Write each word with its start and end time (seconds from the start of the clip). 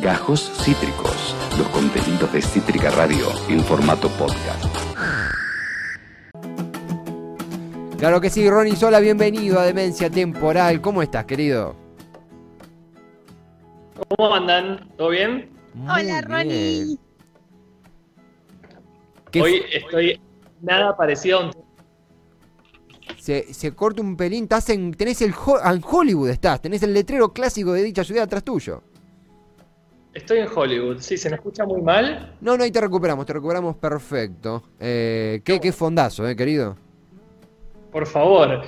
Gajos 0.00 0.50
Cítricos, 0.64 1.34
los 1.58 1.68
contenidos 1.68 2.32
de 2.32 2.40
Cítrica 2.40 2.90
Radio 2.90 3.26
en 3.48 3.60
formato 3.60 4.08
podcast. 4.10 4.64
Claro 7.98 8.18
que 8.20 8.30
sí, 8.30 8.48
Ronnie 8.48 8.76
Sola, 8.76 8.98
bienvenido 9.00 9.60
a 9.60 9.64
Demencia 9.64 10.08
Temporal. 10.08 10.80
¿Cómo 10.80 11.02
estás, 11.02 11.26
querido? 11.26 11.76
¿Cómo 14.16 14.34
andan? 14.34 14.88
¿Todo 14.96 15.10
bien? 15.10 15.50
Muy 15.74 15.90
Hola, 15.90 16.22
Ronnie. 16.22 16.84
bien. 16.84 16.98
¿Qué 19.30 19.42
Hoy 19.42 19.62
estoy 19.70 20.20
nada 20.62 20.96
parecido 20.96 21.40
a 21.40 21.44
un... 21.44 21.52
se, 23.18 23.52
se 23.52 23.74
corta 23.74 24.00
un 24.00 24.16
pelín, 24.16 24.44
estás 24.44 24.70
en, 24.70 24.92
tenés 24.94 25.20
el 25.20 25.34
en 25.64 25.82
Hollywood, 25.86 26.30
estás, 26.30 26.62
tenés 26.62 26.82
el 26.82 26.94
letrero 26.94 27.32
clásico 27.34 27.72
de 27.74 27.82
dicha 27.82 28.02
ciudad 28.02 28.24
atrás 28.24 28.42
tuyo. 28.42 28.82
Estoy 30.20 30.40
en 30.40 30.48
Hollywood, 30.54 30.98
sí, 31.00 31.16
se 31.16 31.30
me 31.30 31.36
escucha 31.36 31.64
muy 31.64 31.80
mal. 31.80 32.34
No, 32.42 32.56
no, 32.56 32.62
ahí 32.62 32.70
te 32.70 32.80
recuperamos, 32.80 33.24
te 33.24 33.32
recuperamos 33.32 33.74
perfecto. 33.76 34.62
Eh, 34.78 35.40
qué, 35.44 35.58
qué 35.58 35.72
fondazo, 35.72 36.28
eh, 36.28 36.36
querido. 36.36 36.76
Por 37.90 38.06
favor. 38.06 38.62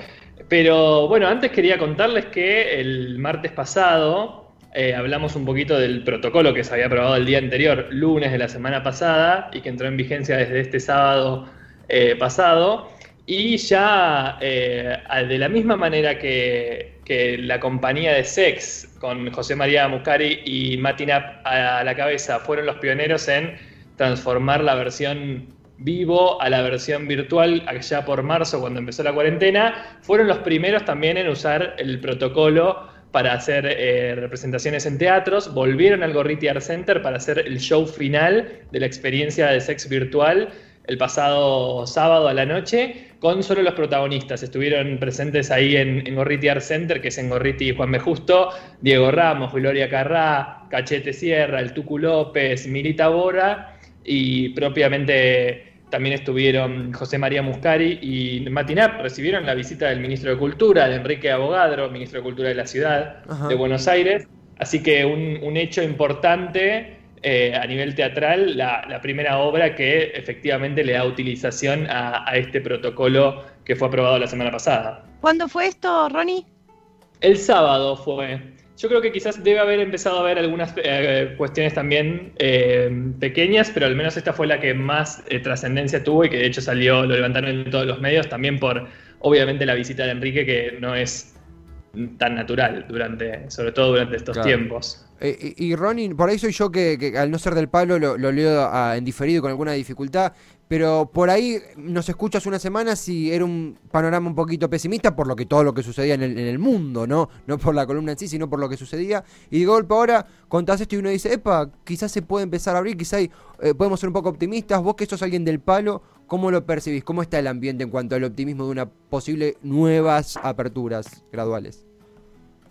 Pero 0.49 1.07
bueno, 1.07 1.27
antes 1.27 1.51
quería 1.51 1.77
contarles 1.77 2.25
que 2.25 2.79
el 2.81 3.19
martes 3.19 3.51
pasado 3.51 4.47
eh, 4.73 4.95
hablamos 4.95 5.35
un 5.35 5.45
poquito 5.45 5.77
del 5.77 6.03
protocolo 6.03 6.53
que 6.55 6.63
se 6.63 6.73
había 6.73 6.87
aprobado 6.87 7.15
el 7.15 7.25
día 7.27 7.37
anterior, 7.37 7.87
lunes 7.91 8.31
de 8.31 8.39
la 8.39 8.49
semana 8.49 8.81
pasada, 8.81 9.51
y 9.53 9.61
que 9.61 9.69
entró 9.69 9.87
en 9.87 9.95
vigencia 9.95 10.35
desde 10.37 10.59
este 10.59 10.79
sábado 10.79 11.45
eh, 11.87 12.15
pasado. 12.17 12.89
Y 13.25 13.57
ya 13.57 14.37
eh, 14.41 14.97
de 15.27 15.37
la 15.37 15.47
misma 15.47 15.77
manera 15.77 16.19
que, 16.19 16.99
que 17.05 17.37
la 17.37 17.59
compañía 17.59 18.13
de 18.13 18.23
Sex, 18.23 18.95
con 18.99 19.31
José 19.31 19.55
María 19.55 19.87
Muscari 19.87 20.41
y 20.45 20.77
Matinap 20.77 21.45
a 21.45 21.83
la 21.83 21.95
cabeza, 21.95 22.39
fueron 22.39 22.65
los 22.65 22.77
pioneros 22.77 23.27
en 23.27 23.57
transformar 23.95 24.63
la 24.63 24.75
versión 24.75 25.47
vivo 25.77 26.41
a 26.41 26.49
la 26.49 26.61
versión 26.61 27.07
virtual 27.07 27.63
allá 27.67 28.05
por 28.05 28.23
marzo 28.23 28.59
cuando 28.59 28.79
empezó 28.79 29.03
la 29.03 29.13
cuarentena, 29.13 29.97
fueron 30.01 30.27
los 30.27 30.39
primeros 30.39 30.85
también 30.85 31.17
en 31.17 31.27
usar 31.27 31.75
el 31.77 31.99
protocolo 31.99 32.87
para 33.11 33.33
hacer 33.33 33.65
eh, 33.65 34.15
representaciones 34.15 34.85
en 34.85 34.97
teatros, 34.97 35.53
volvieron 35.53 36.01
al 36.01 36.13
Gorriti 36.13 36.47
Art 36.47 36.61
Center 36.61 37.01
para 37.01 37.17
hacer 37.17 37.39
el 37.39 37.59
show 37.59 37.85
final 37.85 38.61
de 38.71 38.79
la 38.79 38.85
experiencia 38.85 39.47
de 39.47 39.61
sex 39.61 39.87
virtual 39.87 40.49
el 40.85 40.97
pasado 40.97 41.87
sábado 41.87 42.27
a 42.27 42.33
la 42.33 42.45
noche 42.45 43.11
con 43.19 43.41
solo 43.41 43.61
los 43.61 43.73
protagonistas. 43.73 44.43
Estuvieron 44.43 44.97
presentes 44.97 45.49
ahí 45.49 45.77
en, 45.77 46.05
en 46.05 46.15
Gorriti 46.15 46.49
Art 46.49 46.61
Center, 46.61 47.01
que 47.01 47.07
es 47.07 47.17
en 47.17 47.29
Gorriti 47.29 47.69
y 47.69 47.75
Juan 47.75 47.91
B. 47.91 47.99
Justo, 47.99 48.49
Diego 48.81 49.11
Ramos, 49.11 49.53
Gloria 49.53 49.89
Carrá, 49.89 50.63
Cachete 50.69 51.13
Sierra, 51.13 51.59
el 51.59 51.73
Tucu 51.73 51.97
López, 51.97 52.67
Milita 52.67 53.07
Bora 53.07 53.77
y 54.03 54.49
propiamente 54.49 55.73
también 55.89 56.15
estuvieron 56.15 56.91
José 56.91 57.19
María 57.19 57.43
Muscari 57.43 57.99
y 58.01 58.49
Matinap, 58.49 58.99
recibieron 58.99 59.45
la 59.45 59.53
visita 59.53 59.89
del 59.89 59.99
ministro 59.99 60.31
de 60.31 60.37
Cultura, 60.37 60.89
de 60.89 60.95
Enrique 60.95 61.31
Abogadro, 61.31 61.89
ministro 61.91 62.19
de 62.19 62.23
Cultura 62.23 62.49
de 62.49 62.55
la 62.55 62.65
ciudad 62.65 63.17
Ajá. 63.29 63.47
de 63.47 63.55
Buenos 63.55 63.87
Aires. 63.87 64.27
Así 64.57 64.81
que 64.81 65.05
un, 65.05 65.37
un 65.43 65.55
hecho 65.55 65.83
importante 65.83 66.97
eh, 67.23 67.55
a 67.55 67.65
nivel 67.65 67.95
teatral, 67.95 68.57
la, 68.57 68.85
la 68.89 69.01
primera 69.01 69.39
obra 69.39 69.75
que 69.75 70.11
efectivamente 70.13 70.83
le 70.83 70.93
da 70.93 71.05
utilización 71.05 71.87
a, 71.89 72.29
a 72.29 72.35
este 72.37 72.61
protocolo 72.61 73.43
que 73.65 73.75
fue 73.75 73.87
aprobado 73.87 74.19
la 74.19 74.27
semana 74.27 74.51
pasada. 74.51 75.05
¿Cuándo 75.21 75.47
fue 75.47 75.67
esto, 75.67 76.09
Ronnie? 76.09 76.45
El 77.21 77.37
sábado 77.37 77.95
fue. 77.95 78.41
Yo 78.77 78.89
creo 78.89 79.01
que 79.01 79.11
quizás 79.11 79.41
debe 79.41 79.59
haber 79.59 79.79
empezado 79.79 80.17
a 80.17 80.21
haber 80.21 80.37
algunas 80.39 80.73
eh, 80.77 81.35
cuestiones 81.37 81.73
también 81.73 82.33
eh, 82.39 82.91
pequeñas, 83.19 83.71
pero 83.73 83.85
al 83.85 83.95
menos 83.95 84.17
esta 84.17 84.33
fue 84.33 84.47
la 84.47 84.59
que 84.59 84.73
más 84.73 85.23
trascendencia 85.43 86.03
tuvo 86.03 86.25
y 86.25 86.29
que 86.29 86.37
de 86.37 86.47
hecho 86.47 86.59
salió, 86.59 87.05
lo 87.05 87.15
levantaron 87.15 87.51
en 87.51 87.69
todos 87.69 87.85
los 87.85 88.01
medios, 88.01 88.27
también 88.27 88.59
por 88.59 88.87
obviamente 89.19 89.65
la 89.65 89.75
visita 89.75 90.03
de 90.03 90.11
Enrique, 90.11 90.45
que 90.45 90.77
no 90.81 90.95
es 90.95 91.32
tan 92.17 92.33
natural 92.35 92.85
durante, 92.89 93.49
sobre 93.51 93.71
todo 93.71 93.89
durante 93.91 94.15
estos 94.17 94.33
Claro. 94.33 94.47
tiempos. 94.47 95.05
Eh, 95.19 95.53
y, 95.57 95.65
y 95.67 95.75
Ronnie, 95.75 96.13
por 96.15 96.27
ahí 96.29 96.39
soy 96.39 96.51
yo 96.51 96.71
que, 96.71 96.97
que 96.97 97.17
al 97.17 97.29
no 97.29 97.37
ser 97.37 97.53
del 97.55 97.69
palo 97.69 97.99
lo, 97.99 98.17
lo 98.17 98.31
leo 98.31 98.67
en 98.93 99.05
diferido 99.05 99.37
y 99.37 99.41
con 99.41 99.51
alguna 99.51 99.73
dificultad, 99.73 100.33
pero 100.67 101.09
por 101.13 101.29
ahí 101.29 101.59
nos 101.77 102.09
escuchas 102.09 102.45
una 102.47 102.57
semana 102.57 102.95
si 102.95 103.31
era 103.31 103.45
un 103.45 103.77
panorama 103.91 104.27
un 104.27 104.33
poquito 104.35 104.69
pesimista 104.71 105.15
por 105.15 105.27
lo 105.27 105.35
que 105.35 105.45
todo 105.45 105.63
lo 105.63 105.73
que 105.73 105.83
sucedía 105.83 106.15
en 106.15 106.23
el, 106.23 106.31
en 106.37 106.47
el 106.47 106.57
mundo, 106.57 107.05
¿no? 107.05 107.29
No 107.45 107.59
por 107.59 107.75
la 107.75 107.85
columna 107.85 108.13
en 108.13 108.17
sí, 108.17 108.27
sino 108.27 108.49
por 108.49 108.59
lo 108.59 108.67
que 108.67 108.75
sucedía. 108.75 109.23
Y 109.51 109.59
de 109.59 109.65
golpe 109.67 109.93
ahora 109.93 110.25
contás 110.49 110.81
esto 110.81 110.95
y 110.95 110.97
uno 110.99 111.09
dice, 111.09 111.31
epa, 111.31 111.69
quizás 111.83 112.11
se 112.11 112.23
puede 112.23 112.43
empezar 112.43 112.75
a 112.75 112.79
abrir, 112.79 112.97
quizás 112.97 113.19
hay- 113.19 113.31
eh, 113.61 113.75
podemos 113.75 113.99
ser 113.99 114.09
un 114.09 114.13
poco 114.13 114.29
optimistas. 114.29 114.81
Vos 114.81 114.95
que 114.95 115.05
sos 115.05 115.21
alguien 115.21 115.45
del 115.45 115.59
palo, 115.59 116.01
¿cómo 116.33 116.49
lo 116.49 116.65
percibís? 116.65 117.03
¿Cómo 117.03 117.21
está 117.21 117.37
el 117.37 117.45
ambiente 117.45 117.83
en 117.83 117.91
cuanto 117.91 118.15
al 118.15 118.23
optimismo 118.23 118.65
de 118.65 118.71
una 118.71 118.89
posible 118.89 119.53
nuevas 119.61 120.35
aperturas 120.41 121.23
graduales? 121.31 121.85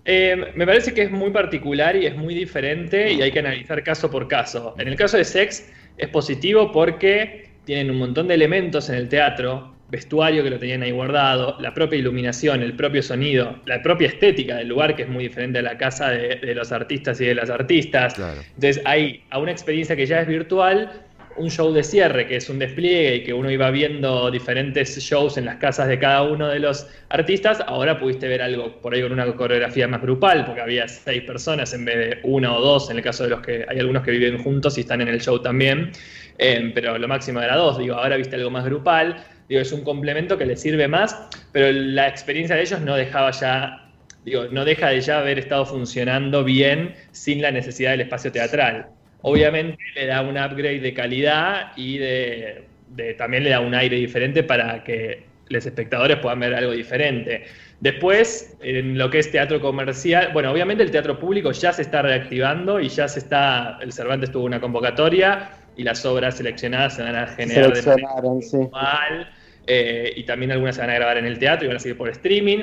Eh, 0.05 0.53
me 0.57 0.67
parece 0.67 0.93
que 0.93 1.03
es 1.03 1.13
muy 1.13 1.31
particular 1.31 1.95
y 1.95 2.07
es 2.07 2.17
muy 2.17 2.35
diferente 2.35 3.13
y 3.13 3.23
hay 3.23 3.31
que 3.31 3.39
analizar 3.39 3.85
caso 3.85 4.11
por 4.11 4.27
caso. 4.27 4.75
En 4.81 4.89
el 4.89 4.97
caso 4.97 5.17
de 5.17 5.25
Sex 5.25 5.71
es 5.97 6.09
positivo 6.09 6.73
porque 6.73 7.51
tienen 7.65 7.93
un 7.93 7.99
montón 7.99 8.27
de 8.27 8.35
elementos 8.35 8.89
en 8.89 8.97
el 8.97 9.09
teatro, 9.09 9.77
vestuario 9.91 10.43
que 10.43 10.51
lo 10.51 10.59
tenían 10.59 10.83
ahí 10.83 10.91
guardado, 10.91 11.57
la 11.61 11.73
propia 11.73 12.01
iluminación, 12.01 12.65
el 12.65 12.75
propio 12.75 13.01
sonido, 13.01 13.61
la 13.67 13.81
propia 13.81 14.09
estética 14.09 14.57
del 14.57 14.67
lugar 14.67 14.97
que 14.97 15.03
es 15.03 15.09
muy 15.09 15.23
diferente 15.23 15.61
a 15.61 15.63
la 15.63 15.79
casa 15.79 16.11
de, 16.11 16.35
de 16.35 16.55
los 16.57 16.73
artistas 16.73 17.21
y 17.21 17.27
de 17.27 17.37
las 17.37 17.49
artistas. 17.49 18.15
Claro. 18.15 18.41
Entonces 18.57 18.83
hay 18.85 19.23
a 19.31 19.39
una 19.39 19.53
experiencia 19.53 19.95
que 19.95 20.07
ya 20.07 20.21
es 20.21 20.27
virtual, 20.27 21.05
un 21.37 21.51
show 21.51 21.73
de 21.73 21.83
cierre 21.83 22.27
que 22.27 22.37
es 22.37 22.49
un 22.49 22.59
despliegue 22.59 23.17
y 23.17 23.25
que 23.25 23.33
uno 23.33 23.51
iba 23.51 23.71
viendo 23.71 24.31
diferentes 24.31 24.99
shows 24.99 25.37
en 25.37 25.45
las 25.47 25.57
casas 25.57 25.89
de 25.89 25.99
cada 25.99 26.23
uno 26.23 26.49
de 26.49 26.59
los 26.59 26.87
artistas, 27.09 27.61
ahora 27.67 27.99
pudiste 27.99 28.29
ver 28.29 28.43
algo 28.43 28.81
por 28.81 28.95
ahí 28.95 29.03
con 29.03 29.13
una 29.13 29.33
coreografía 29.35 29.89
más 29.89 30.03
grupal, 30.03 30.45
porque 30.45 30.61
había 30.61 30.89
seis 30.89 31.23
personas 31.23 31.73
en 31.75 31.85
vez 31.85 31.97
de 31.97 32.19
una 32.25 32.55
o 32.57 32.61
dos, 32.61 32.91
en 32.91 32.97
el 32.99 33.03
caso 33.03 33.25
de 33.25 33.31
los 33.31 33.41
que 33.41 33.65
hay 33.69 33.79
algunos 33.79 34.03
que 34.03 34.11
viven 34.13 34.43
juntos 34.43 34.77
y 34.79 34.83
están 34.83 35.01
en 35.01 35.09
el 35.09 35.21
show 35.21 35.41
también, 35.41 35.93
Eh, 36.39 36.73
pero 36.75 36.99
lo 36.99 37.09
máximo 37.09 37.41
era 37.41 37.57
dos, 37.57 37.79
digo, 37.79 37.95
ahora 37.95 38.17
viste 38.17 38.37
algo 38.37 38.51
más 38.51 38.65
grupal, 38.65 39.23
digo, 39.49 39.61
es 39.61 39.71
un 39.73 39.85
complemento 39.85 40.39
que 40.39 40.47
le 40.47 40.57
sirve 40.57 40.89
más, 40.89 41.15
pero 41.53 41.71
la 41.71 42.09
experiencia 42.09 42.57
de 42.57 42.63
ellos 42.63 42.81
no 42.81 42.97
dejaba 42.97 43.31
ya 43.33 43.79
digo, 44.25 44.47
no 44.51 44.65
deja 44.65 44.89
de 44.89 45.01
ya 45.01 45.19
haber 45.19 45.39
estado 45.39 45.67
funcionando 45.67 46.45
bien 46.45 46.95
sin 47.11 47.43
la 47.43 47.51
necesidad 47.51 47.91
del 47.93 48.03
espacio 48.03 48.33
teatral. 48.33 48.89
Obviamente 49.23 49.79
le 49.95 50.07
da 50.07 50.21
un 50.23 50.37
upgrade 50.37 50.81
de 50.81 50.95
calidad 50.95 51.73
y 51.77 51.99
de, 51.99 52.65
de- 52.89 53.15
también 53.15 53.45
le 53.45 53.51
da 53.51 53.61
un 53.61 53.75
aire 53.75 53.97
diferente 53.97 54.43
para 54.43 54.83
que 54.85 55.25
los 55.49 55.67
espectadores 55.67 56.19
puedan 56.19 56.41
ver 56.41 56.55
algo 56.55 56.73
diferente. 56.73 57.45
Después, 57.81 58.57
en 58.63 58.97
lo 58.97 59.11
que 59.11 59.19
es 59.19 59.31
teatro 59.31 59.61
comercial, 59.61 60.31
bueno, 60.33 60.51
obviamente 60.51 60.83
el 60.83 60.91
teatro 60.91 61.19
público 61.19 61.53
ya 61.53 61.73
se 61.73 61.83
está 61.83 62.01
reactivando 62.03 62.81
y 62.81 62.89
ya 62.89 63.09
se 63.09 63.19
está, 63.19 63.79
el 63.83 63.93
Cervantes 63.93 64.31
tuvo 64.31 64.45
una 64.45 64.61
convocatoria 64.61 65.51
y 65.77 65.83
las 65.83 66.05
obras 66.07 66.37
seleccionadas 66.37 66.97
se 66.97 67.03
van 67.03 67.17
a 67.17 67.27
generar 67.27 67.73
de 67.75 67.83
manera 67.83 68.09
sí. 68.41 68.57
eh, 69.67 70.13
y 70.17 70.25
también 70.25 70.53
algunas 70.53 70.75
se 70.77 70.81
van 70.81 70.91
a 70.91 70.95
grabar 70.95 71.19
en 71.19 71.27
el 71.27 71.39
teatro 71.39 71.65
y 71.65 71.69
van 71.69 71.77
a 71.77 71.81
seguir 71.81 71.97
por 71.97 72.09
streaming. 72.09 72.59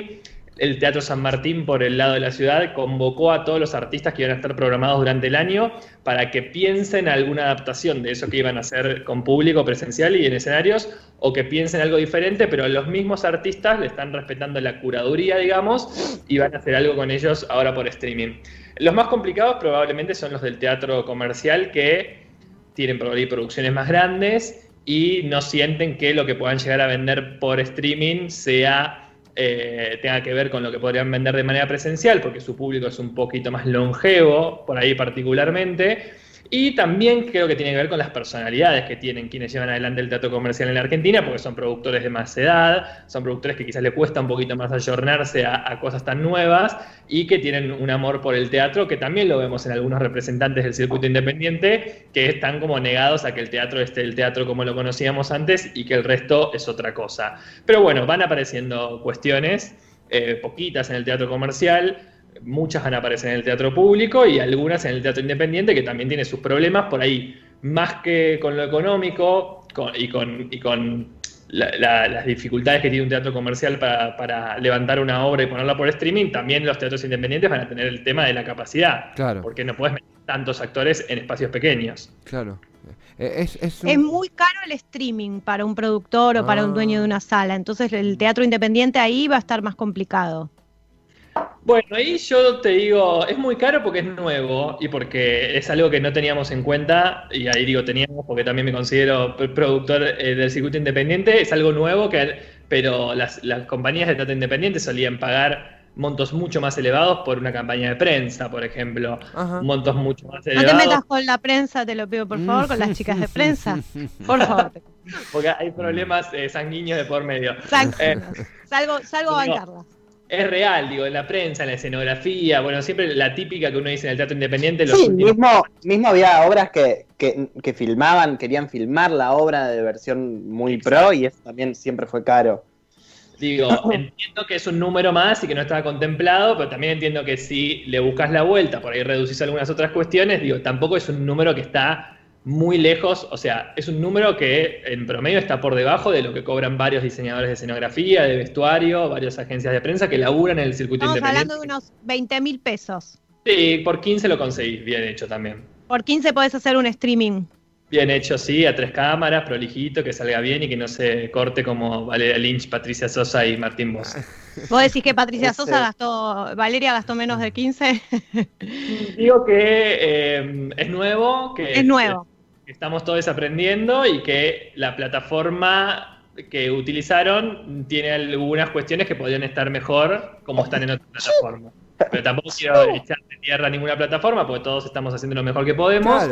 El 0.60 0.78
Teatro 0.78 1.00
San 1.00 1.22
Martín, 1.22 1.64
por 1.64 1.82
el 1.82 1.96
lado 1.96 2.12
de 2.12 2.20
la 2.20 2.30
ciudad, 2.30 2.74
convocó 2.74 3.32
a 3.32 3.46
todos 3.46 3.58
los 3.58 3.74
artistas 3.74 4.12
que 4.12 4.24
iban 4.24 4.32
a 4.32 4.34
estar 4.36 4.54
programados 4.54 4.98
durante 4.98 5.28
el 5.28 5.34
año 5.34 5.72
para 6.04 6.30
que 6.30 6.42
piensen 6.42 7.08
alguna 7.08 7.44
adaptación 7.44 8.02
de 8.02 8.10
eso 8.10 8.28
que 8.28 8.36
iban 8.36 8.58
a 8.58 8.60
hacer 8.60 9.02
con 9.04 9.24
público 9.24 9.64
presencial 9.64 10.16
y 10.16 10.26
en 10.26 10.34
escenarios, 10.34 10.90
o 11.18 11.32
que 11.32 11.44
piensen 11.44 11.80
algo 11.80 11.96
diferente, 11.96 12.46
pero 12.46 12.68
los 12.68 12.86
mismos 12.88 13.24
artistas 13.24 13.80
le 13.80 13.86
están 13.86 14.12
respetando 14.12 14.60
la 14.60 14.82
curaduría, 14.82 15.38
digamos, 15.38 16.22
y 16.28 16.36
van 16.36 16.54
a 16.54 16.58
hacer 16.58 16.74
algo 16.74 16.94
con 16.94 17.10
ellos 17.10 17.46
ahora 17.48 17.74
por 17.74 17.88
streaming. 17.88 18.34
Los 18.76 18.92
más 18.92 19.08
complicados 19.08 19.56
probablemente 19.60 20.14
son 20.14 20.32
los 20.32 20.42
del 20.42 20.58
teatro 20.58 21.06
comercial 21.06 21.70
que 21.70 22.26
tienen 22.74 22.98
producciones 22.98 23.72
más 23.72 23.88
grandes 23.88 24.68
y 24.84 25.22
no 25.24 25.40
sienten 25.40 25.96
que 25.96 26.12
lo 26.12 26.26
que 26.26 26.34
puedan 26.34 26.58
llegar 26.58 26.82
a 26.82 26.86
vender 26.86 27.38
por 27.38 27.60
streaming 27.60 28.28
sea 28.28 29.09
eh, 29.36 29.98
tenga 30.02 30.22
que 30.22 30.34
ver 30.34 30.50
con 30.50 30.62
lo 30.62 30.70
que 30.70 30.78
podrían 30.78 31.10
vender 31.10 31.36
de 31.36 31.44
manera 31.44 31.66
presencial, 31.66 32.20
porque 32.20 32.40
su 32.40 32.56
público 32.56 32.86
es 32.86 32.98
un 32.98 33.14
poquito 33.14 33.50
más 33.50 33.66
longevo, 33.66 34.64
por 34.66 34.78
ahí 34.78 34.94
particularmente. 34.94 36.14
Y 36.52 36.74
también 36.74 37.28
creo 37.28 37.46
que 37.46 37.54
tiene 37.54 37.70
que 37.70 37.76
ver 37.76 37.88
con 37.88 37.98
las 37.98 38.10
personalidades 38.10 38.84
que 38.86 38.96
tienen 38.96 39.28
quienes 39.28 39.52
llevan 39.52 39.68
adelante 39.68 40.00
el 40.00 40.08
teatro 40.08 40.32
comercial 40.32 40.68
en 40.68 40.74
la 40.74 40.80
Argentina, 40.80 41.22
porque 41.24 41.38
son 41.38 41.54
productores 41.54 42.02
de 42.02 42.10
más 42.10 42.36
edad, 42.36 43.06
son 43.06 43.22
productores 43.22 43.56
que 43.56 43.64
quizás 43.64 43.80
le 43.80 43.92
cuesta 43.92 44.20
un 44.20 44.26
poquito 44.26 44.56
más 44.56 44.72
ayornarse 44.72 45.46
a, 45.46 45.78
cosas 45.80 46.04
tan 46.04 46.24
nuevas 46.24 46.76
y 47.08 47.28
que 47.28 47.38
tienen 47.38 47.70
un 47.70 47.88
amor 47.88 48.20
por 48.20 48.34
el 48.34 48.50
teatro, 48.50 48.88
que 48.88 48.96
también 48.96 49.28
lo 49.28 49.38
vemos 49.38 49.64
en 49.66 49.72
algunos 49.72 50.00
representantes 50.00 50.64
del 50.64 50.74
circuito 50.74 51.06
independiente, 51.06 52.08
que 52.12 52.28
están 52.28 52.58
como 52.58 52.80
negados 52.80 53.24
a 53.24 53.32
que 53.32 53.40
el 53.40 53.48
teatro 53.48 53.80
esté 53.80 54.00
el 54.00 54.16
teatro 54.16 54.44
como 54.44 54.64
lo 54.64 54.74
conocíamos 54.74 55.30
antes 55.30 55.70
y 55.74 55.84
que 55.84 55.94
el 55.94 56.02
resto 56.02 56.52
es 56.52 56.68
otra 56.68 56.94
cosa. 56.94 57.36
Pero 57.64 57.80
bueno, 57.80 58.06
van 58.06 58.22
apareciendo 58.22 59.00
cuestiones, 59.04 59.76
eh, 60.10 60.36
poquitas 60.42 60.90
en 60.90 60.96
el 60.96 61.04
teatro 61.04 61.28
comercial, 61.28 61.96
muchas 62.42 62.82
van 62.82 62.94
a 62.94 62.98
aparecer 62.98 63.30
en 63.30 63.36
el 63.36 63.44
teatro 63.44 63.74
público 63.74 64.26
y 64.26 64.38
algunas 64.38 64.84
en 64.84 64.96
el 64.96 65.02
teatro 65.02 65.22
independiente, 65.22 65.74
que 65.74 65.82
también 65.82 66.08
tiene 66.08 66.24
sus 66.24 66.40
problemas 66.40 66.86
por 66.86 67.00
ahí, 67.00 67.40
más 67.62 67.94
que 68.02 68.38
con 68.40 68.56
lo 68.56 68.64
económico 68.64 69.66
y 69.94 70.08
con, 70.08 70.48
y 70.50 70.58
con 70.58 71.08
las 71.52 72.26
dificultades 72.26 72.82
que 72.82 72.90
tiene 72.90 73.02
un 73.02 73.08
teatro 73.08 73.32
comercial 73.32 73.78
para, 73.78 74.16
para, 74.16 74.58
levantar 74.58 75.00
una 75.00 75.24
obra 75.26 75.42
y 75.42 75.46
ponerla 75.46 75.76
por 75.76 75.88
streaming, 75.88 76.30
también 76.30 76.64
los 76.64 76.78
teatros 76.78 77.02
independientes 77.04 77.50
van 77.50 77.60
a 77.60 77.68
tener 77.68 77.86
el 77.86 78.04
tema 78.04 78.24
de 78.26 78.34
la 78.34 78.44
capacidad. 78.44 79.14
Claro. 79.14 79.42
Porque 79.42 79.64
no 79.64 79.76
puedes 79.76 79.94
meter 79.94 80.08
tantos 80.26 80.60
actores 80.60 81.04
en 81.08 81.18
espacios 81.18 81.50
pequeños. 81.50 82.12
Claro. 82.24 82.60
Eh, 83.18 83.42
es, 83.42 83.56
es, 83.56 83.84
es, 83.84 83.98
muy 83.98 84.28
caro 84.28 84.60
el 84.64 84.72
streaming 84.72 85.40
para 85.40 85.64
un 85.64 85.74
productor 85.74 86.38
o 86.38 86.46
para 86.46 86.64
un 86.64 86.72
dueño 86.72 87.00
de 87.00 87.04
una 87.04 87.20
sala, 87.20 87.54
entonces 87.54 87.92
el 87.92 88.16
teatro 88.16 88.44
independiente 88.44 88.98
ahí 88.98 89.28
va 89.28 89.36
a 89.36 89.40
estar 89.40 89.60
más 89.60 89.74
complicado. 89.74 90.50
Bueno, 91.62 91.88
ahí 91.92 92.16
yo 92.18 92.60
te 92.60 92.70
digo, 92.70 93.26
es 93.26 93.36
muy 93.36 93.56
caro 93.56 93.82
porque 93.82 94.00
es 94.00 94.04
nuevo 94.04 94.78
y 94.80 94.88
porque 94.88 95.56
es 95.56 95.68
algo 95.70 95.90
que 95.90 96.00
no 96.00 96.12
teníamos 96.12 96.50
en 96.50 96.62
cuenta, 96.62 97.28
y 97.30 97.48
ahí 97.48 97.64
digo 97.64 97.84
teníamos 97.84 98.24
porque 98.26 98.44
también 98.44 98.66
me 98.66 98.72
considero 98.72 99.36
productor 99.36 100.02
eh, 100.02 100.34
del 100.34 100.50
circuito 100.50 100.78
independiente, 100.78 101.40
es 101.40 101.52
algo 101.52 101.72
nuevo, 101.72 102.08
que, 102.08 102.38
pero 102.68 103.14
las, 103.14 103.44
las 103.44 103.66
compañías 103.66 104.08
de 104.08 104.14
teatro 104.14 104.32
independiente 104.32 104.80
solían 104.80 105.18
pagar 105.18 105.80
montos 105.96 106.32
mucho 106.32 106.60
más 106.60 106.78
elevados 106.78 107.20
por 107.24 107.38
una 107.38 107.52
campaña 107.52 107.90
de 107.90 107.96
prensa, 107.96 108.50
por 108.50 108.64
ejemplo. 108.64 109.18
Ajá. 109.34 109.60
Montos 109.60 109.94
mucho 109.96 110.28
más 110.28 110.46
elevados. 110.46 110.72
No 110.72 110.78
te 110.78 110.86
metas 110.86 111.04
con 111.04 111.26
la 111.26 111.38
prensa, 111.38 111.84
te 111.84 111.94
lo 111.94 112.08
pido 112.08 112.26
por 112.26 112.38
favor, 112.44 112.68
con 112.68 112.78
las 112.78 112.96
chicas 112.96 113.20
de 113.20 113.28
prensa. 113.28 113.78
Por 114.26 114.40
favor. 114.40 114.72
Porque 115.32 115.50
hay 115.50 115.70
problemas 115.72 116.28
eh, 116.32 116.48
sanguíneos 116.48 116.98
de 116.98 117.04
por 117.04 117.24
medio. 117.24 117.52
Eh, 117.98 118.18
salgo 118.64 119.00
salgo 119.02 119.32
a 119.32 119.46
bancarlas 119.46 119.99
es 120.30 120.48
real, 120.48 120.88
digo, 120.88 121.04
en 121.06 121.12
la 121.12 121.26
prensa, 121.26 121.64
en 121.64 121.70
la 121.70 121.74
escenografía, 121.74 122.60
bueno, 122.60 122.80
siempre 122.82 123.14
la 123.16 123.34
típica 123.34 123.70
que 123.72 123.78
uno 123.78 123.90
dice 123.90 124.06
en 124.06 124.12
el 124.12 124.16
teatro 124.16 124.34
independiente. 124.34 124.86
Los 124.86 124.98
sí, 124.98 125.10
mismo, 125.10 125.64
mismo 125.82 126.08
había 126.08 126.46
obras 126.46 126.70
que, 126.70 127.06
que, 127.18 127.74
filmaban, 127.74 128.38
querían 128.38 128.70
filmar 128.70 129.10
la 129.10 129.32
obra 129.32 129.66
de 129.66 129.82
versión 129.82 130.48
muy 130.48 130.78
pro 130.78 131.12
y 131.12 131.26
eso 131.26 131.38
también 131.42 131.74
siempre 131.74 132.06
fue 132.06 132.22
caro. 132.22 132.64
Digo, 133.40 133.68
entiendo 133.92 134.46
que 134.46 134.54
es 134.54 134.66
un 134.68 134.78
número 134.78 135.12
más 135.12 135.42
y 135.42 135.48
que 135.48 135.54
no 135.54 135.62
estaba 135.62 135.82
contemplado, 135.82 136.56
pero 136.56 136.68
también 136.68 136.92
entiendo 136.92 137.24
que 137.24 137.36
si 137.36 137.82
le 137.86 137.98
buscas 137.98 138.30
la 138.30 138.42
vuelta, 138.42 138.80
por 138.80 138.92
ahí 138.92 139.02
reducís 139.02 139.42
algunas 139.42 139.68
otras 139.68 139.90
cuestiones, 139.90 140.40
digo, 140.40 140.60
tampoco 140.60 140.96
es 140.96 141.08
un 141.08 141.26
número 141.26 141.56
que 141.56 141.62
está 141.62 142.19
muy 142.44 142.78
lejos, 142.78 143.28
o 143.30 143.36
sea, 143.36 143.74
es 143.76 143.88
un 143.88 144.00
número 144.00 144.36
que 144.36 144.82
en 144.86 145.06
promedio 145.06 145.38
está 145.38 145.60
por 145.60 145.74
debajo 145.74 146.10
de 146.10 146.22
lo 146.22 146.32
que 146.32 146.42
cobran 146.42 146.78
varios 146.78 147.02
diseñadores 147.02 147.48
de 147.48 147.54
escenografía, 147.54 148.22
de 148.22 148.36
vestuario, 148.36 149.08
varias 149.08 149.38
agencias 149.38 149.72
de 149.72 149.80
prensa 149.80 150.08
que 150.08 150.16
laburan 150.16 150.58
en 150.58 150.66
el 150.66 150.74
circuito 150.74 151.04
Estamos 151.04 151.18
independiente. 151.18 151.52
hablando 151.52 151.74
de 151.74 151.74
unos 151.74 151.92
20 152.04 152.40
mil 152.40 152.60
pesos. 152.60 153.18
Sí, 153.44 153.82
por 153.84 154.00
15 154.00 154.28
lo 154.28 154.38
conseguís, 154.38 154.84
bien 154.84 155.04
hecho 155.04 155.26
también. 155.26 155.62
Por 155.86 156.02
15 156.02 156.32
podés 156.32 156.54
hacer 156.54 156.76
un 156.76 156.86
streaming. 156.86 157.44
Bien 157.90 158.08
hecho, 158.08 158.38
sí, 158.38 158.64
a 158.66 158.74
tres 158.74 158.92
cámaras, 158.92 159.44
prolijito, 159.44 160.04
que 160.04 160.12
salga 160.12 160.40
bien 160.40 160.62
y 160.62 160.68
que 160.68 160.76
no 160.76 160.86
se 160.86 161.28
corte 161.32 161.64
como 161.64 162.06
Valeria 162.06 162.38
Lynch, 162.38 162.70
Patricia 162.70 163.08
Sosa 163.08 163.44
y 163.44 163.56
Martín 163.56 163.92
Bosch. 163.92 164.14
¿Vos 164.70 164.80
decís 164.80 165.02
que 165.02 165.12
Patricia 165.12 165.52
Sosa 165.52 165.80
gastó, 165.80 166.54
Valeria 166.54 166.92
gastó 166.92 167.16
menos 167.16 167.40
de 167.40 167.50
15? 167.50 168.00
Digo 169.16 169.44
que 169.44 169.98
eh, 170.00 170.70
es 170.76 170.88
nuevo, 170.88 171.52
que 171.54 171.72
es 171.72 171.84
nuevo 171.84 172.29
estamos 172.70 173.04
todos 173.04 173.26
aprendiendo 173.28 174.06
y 174.06 174.22
que 174.22 174.72
la 174.76 174.96
plataforma 174.96 176.22
que 176.50 176.70
utilizaron 176.70 177.84
tiene 177.88 178.12
algunas 178.12 178.70
cuestiones 178.70 179.06
que 179.06 179.14
podrían 179.14 179.42
estar 179.42 179.68
mejor 179.70 180.38
como 180.44 180.64
están 180.64 180.84
en 180.84 180.92
otras 180.92 181.08
plataformas. 181.10 181.72
Pero 182.10 182.22
tampoco 182.22 182.48
quiero 182.56 182.94
echar 182.94 183.18
de 183.28 183.36
tierra 183.42 183.68
ninguna 183.68 183.96
plataforma 183.96 184.46
porque 184.46 184.64
todos 184.64 184.86
estamos 184.86 185.12
haciendo 185.12 185.34
lo 185.34 185.42
mejor 185.42 185.66
que 185.66 185.74
podemos. 185.74 186.24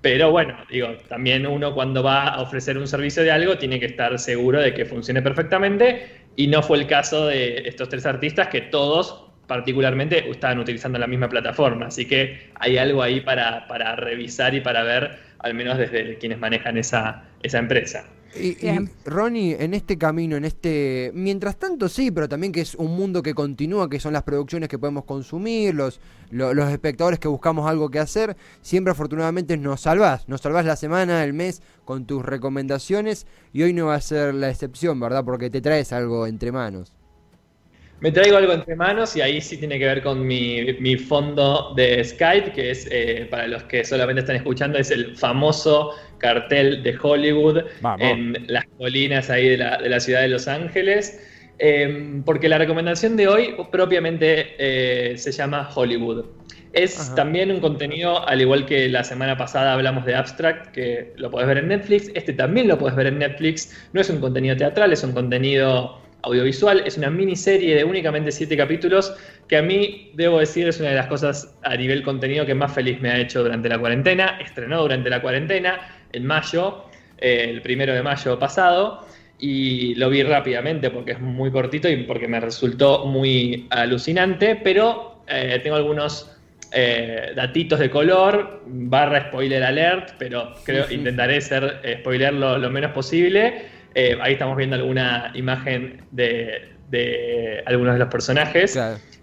Pero 0.00 0.30
bueno, 0.30 0.56
digo, 0.70 0.88
también 1.08 1.46
uno 1.46 1.74
cuando 1.74 2.02
va 2.02 2.28
a 2.28 2.40
ofrecer 2.42 2.78
un 2.78 2.86
servicio 2.86 3.24
de 3.24 3.32
algo 3.32 3.58
tiene 3.58 3.80
que 3.80 3.86
estar 3.86 4.16
seguro 4.20 4.60
de 4.60 4.72
que 4.72 4.84
funcione 4.84 5.22
perfectamente. 5.22 6.26
Y 6.36 6.46
no 6.46 6.62
fue 6.62 6.78
el 6.78 6.86
caso 6.86 7.26
de 7.26 7.66
estos 7.66 7.88
tres 7.88 8.06
artistas 8.06 8.48
que 8.48 8.60
todos 8.60 9.24
particularmente 9.48 10.30
estaban 10.30 10.60
utilizando 10.60 10.98
la 10.98 11.08
misma 11.08 11.28
plataforma. 11.28 11.86
Así 11.86 12.06
que 12.06 12.50
hay 12.54 12.78
algo 12.78 13.02
ahí 13.02 13.20
para, 13.20 13.66
para 13.66 13.96
revisar 13.96 14.54
y 14.54 14.60
para 14.60 14.84
ver 14.84 15.25
al 15.38 15.54
menos 15.54 15.78
desde 15.78 16.18
quienes 16.18 16.38
manejan 16.38 16.76
esa, 16.78 17.24
esa 17.42 17.58
empresa. 17.58 18.04
Y, 18.38 18.56
Ronnie, 19.04 19.56
en 19.58 19.74
este 19.74 19.96
camino, 19.96 20.36
en 20.36 20.44
este. 20.44 21.10
Mientras 21.14 21.56
tanto, 21.56 21.88
sí, 21.88 22.10
pero 22.10 22.28
también 22.28 22.52
que 22.52 22.60
es 22.60 22.74
un 22.74 22.94
mundo 22.94 23.22
que 23.22 23.34
continúa, 23.34 23.88
que 23.88 24.00
son 24.00 24.12
las 24.12 24.24
producciones 24.24 24.68
que 24.68 24.78
podemos 24.78 25.04
consumir, 25.04 25.74
los, 25.74 26.00
los, 26.30 26.70
espectadores 26.70 27.18
que 27.18 27.28
buscamos 27.28 27.68
algo 27.68 27.90
que 27.90 27.98
hacer. 27.98 28.36
Siempre, 28.60 28.92
afortunadamente, 28.92 29.56
nos 29.56 29.82
salvás. 29.82 30.28
Nos 30.28 30.42
salvás 30.42 30.66
la 30.66 30.76
semana, 30.76 31.24
el 31.24 31.32
mes, 31.32 31.62
con 31.84 32.04
tus 32.04 32.24
recomendaciones. 32.24 33.26
Y 33.52 33.62
hoy 33.62 33.72
no 33.72 33.86
va 33.86 33.94
a 33.94 34.00
ser 34.00 34.34
la 34.34 34.50
excepción, 34.50 35.00
¿verdad? 35.00 35.24
Porque 35.24 35.48
te 35.48 35.60
traes 35.60 35.92
algo 35.92 36.26
entre 36.26 36.52
manos. 36.52 36.92
Me 38.00 38.12
traigo 38.12 38.36
algo 38.36 38.52
entre 38.52 38.76
manos 38.76 39.16
y 39.16 39.22
ahí 39.22 39.40
sí 39.40 39.56
tiene 39.56 39.78
que 39.78 39.86
ver 39.86 40.02
con 40.02 40.26
mi, 40.26 40.96
fondo 40.96 41.72
de 41.74 42.04
Skype, 42.04 42.52
que 42.52 42.70
es, 42.70 42.86
eh, 42.90 43.26
para 43.30 43.46
los 43.46 43.62
que 43.64 43.84
solamente 43.84 44.20
están 44.20 44.36
escuchando, 44.36 44.78
es 44.78 44.90
el 44.90 45.16
famoso 45.16 45.92
cartel 46.18 46.82
de 46.82 46.96
Hollywood 47.00 47.64
en 47.98 48.46
las 48.48 48.66
colinas 48.76 49.30
ahí 49.30 49.48
de 49.48 49.56
la, 49.56 50.00
ciudad 50.00 50.20
de 50.20 50.28
Los 50.28 50.46
Ángeles. 50.46 51.22
Em, 51.58 52.22
porque 52.22 52.50
la 52.50 52.58
recomendación 52.58 53.16
de 53.16 53.28
hoy 53.28 53.54
propiamente 53.72 54.54
eh, 54.58 55.16
se 55.16 55.32
llama 55.32 55.70
Hollywood. 55.74 56.26
Es 56.74 57.14
también 57.14 57.50
un 57.50 57.60
contenido, 57.60 58.28
al 58.28 58.42
igual 58.42 58.66
que 58.66 58.90
la 58.90 59.02
semana 59.02 59.38
pasada 59.38 59.72
hablamos 59.72 60.04
de 60.04 60.14
Abstract, 60.14 60.72
que 60.72 61.14
lo 61.16 61.30
puedes 61.30 61.48
ver 61.48 61.56
en 61.56 61.68
Netflix, 61.68 62.10
este 62.14 62.34
también 62.34 62.68
lo 62.68 62.76
puedes 62.76 62.94
ver 62.94 63.06
en 63.06 63.18
Netflix. 63.18 63.88
No 63.94 64.02
es 64.02 64.10
un 64.10 64.20
contenido 64.20 64.54
teatral, 64.54 64.92
es 64.92 65.02
un 65.02 65.12
contenido 65.12 66.05
audiovisual. 66.22 66.82
Es 66.86 66.96
una 66.96 67.10
miniserie 67.10 67.74
de 67.76 67.84
únicamente 67.84 68.32
siete 68.32 68.56
capítulos 68.56 69.14
que 69.48 69.56
a 69.56 69.62
mí, 69.62 70.10
debo 70.14 70.38
decir, 70.38 70.66
es 70.68 70.80
una 70.80 70.90
de 70.90 70.96
las 70.96 71.06
cosas 71.06 71.56
a 71.62 71.76
nivel 71.76 72.02
contenido 72.02 72.44
que 72.44 72.54
más 72.54 72.72
feliz 72.72 73.00
me 73.00 73.10
ha 73.10 73.18
hecho 73.18 73.42
durante 73.42 73.68
la 73.68 73.78
cuarentena. 73.78 74.38
Estrenó 74.40 74.82
durante 74.82 75.08
la 75.10 75.22
cuarentena, 75.22 75.80
en 76.12 76.26
mayo, 76.26 76.84
eh, 77.18 77.46
el 77.48 77.62
primero 77.62 77.94
de 77.94 78.02
mayo 78.02 78.38
pasado, 78.38 79.06
y 79.38 79.94
lo 79.94 80.10
vi 80.10 80.22
rápidamente 80.22 80.90
porque 80.90 81.12
es 81.12 81.20
muy 81.20 81.50
cortito 81.50 81.88
y 81.88 81.96
porque 82.04 82.26
me 82.26 82.40
resultó 82.40 83.04
muy 83.06 83.66
alucinante, 83.70 84.56
pero 84.56 85.22
eh, 85.28 85.60
tengo 85.62 85.76
algunos... 85.76 86.32
Eh, 86.72 87.32
datitos 87.36 87.78
de 87.78 87.88
color, 87.88 88.60
barra 88.66 89.28
spoiler 89.28 89.62
alert, 89.62 90.10
pero 90.18 90.52
creo 90.64 90.84
intentaré 90.90 91.40
ser 91.40 91.80
spoiler 92.00 92.34
lo, 92.34 92.58
lo 92.58 92.70
menos 92.70 92.90
posible. 92.90 93.62
Eh, 93.98 94.14
ahí 94.20 94.34
estamos 94.34 94.58
viendo 94.58 94.76
alguna 94.76 95.32
imagen 95.32 96.02
de, 96.10 97.62
algunos 97.64 97.94
de 97.94 97.98
los 97.98 98.08
personajes. 98.08 98.78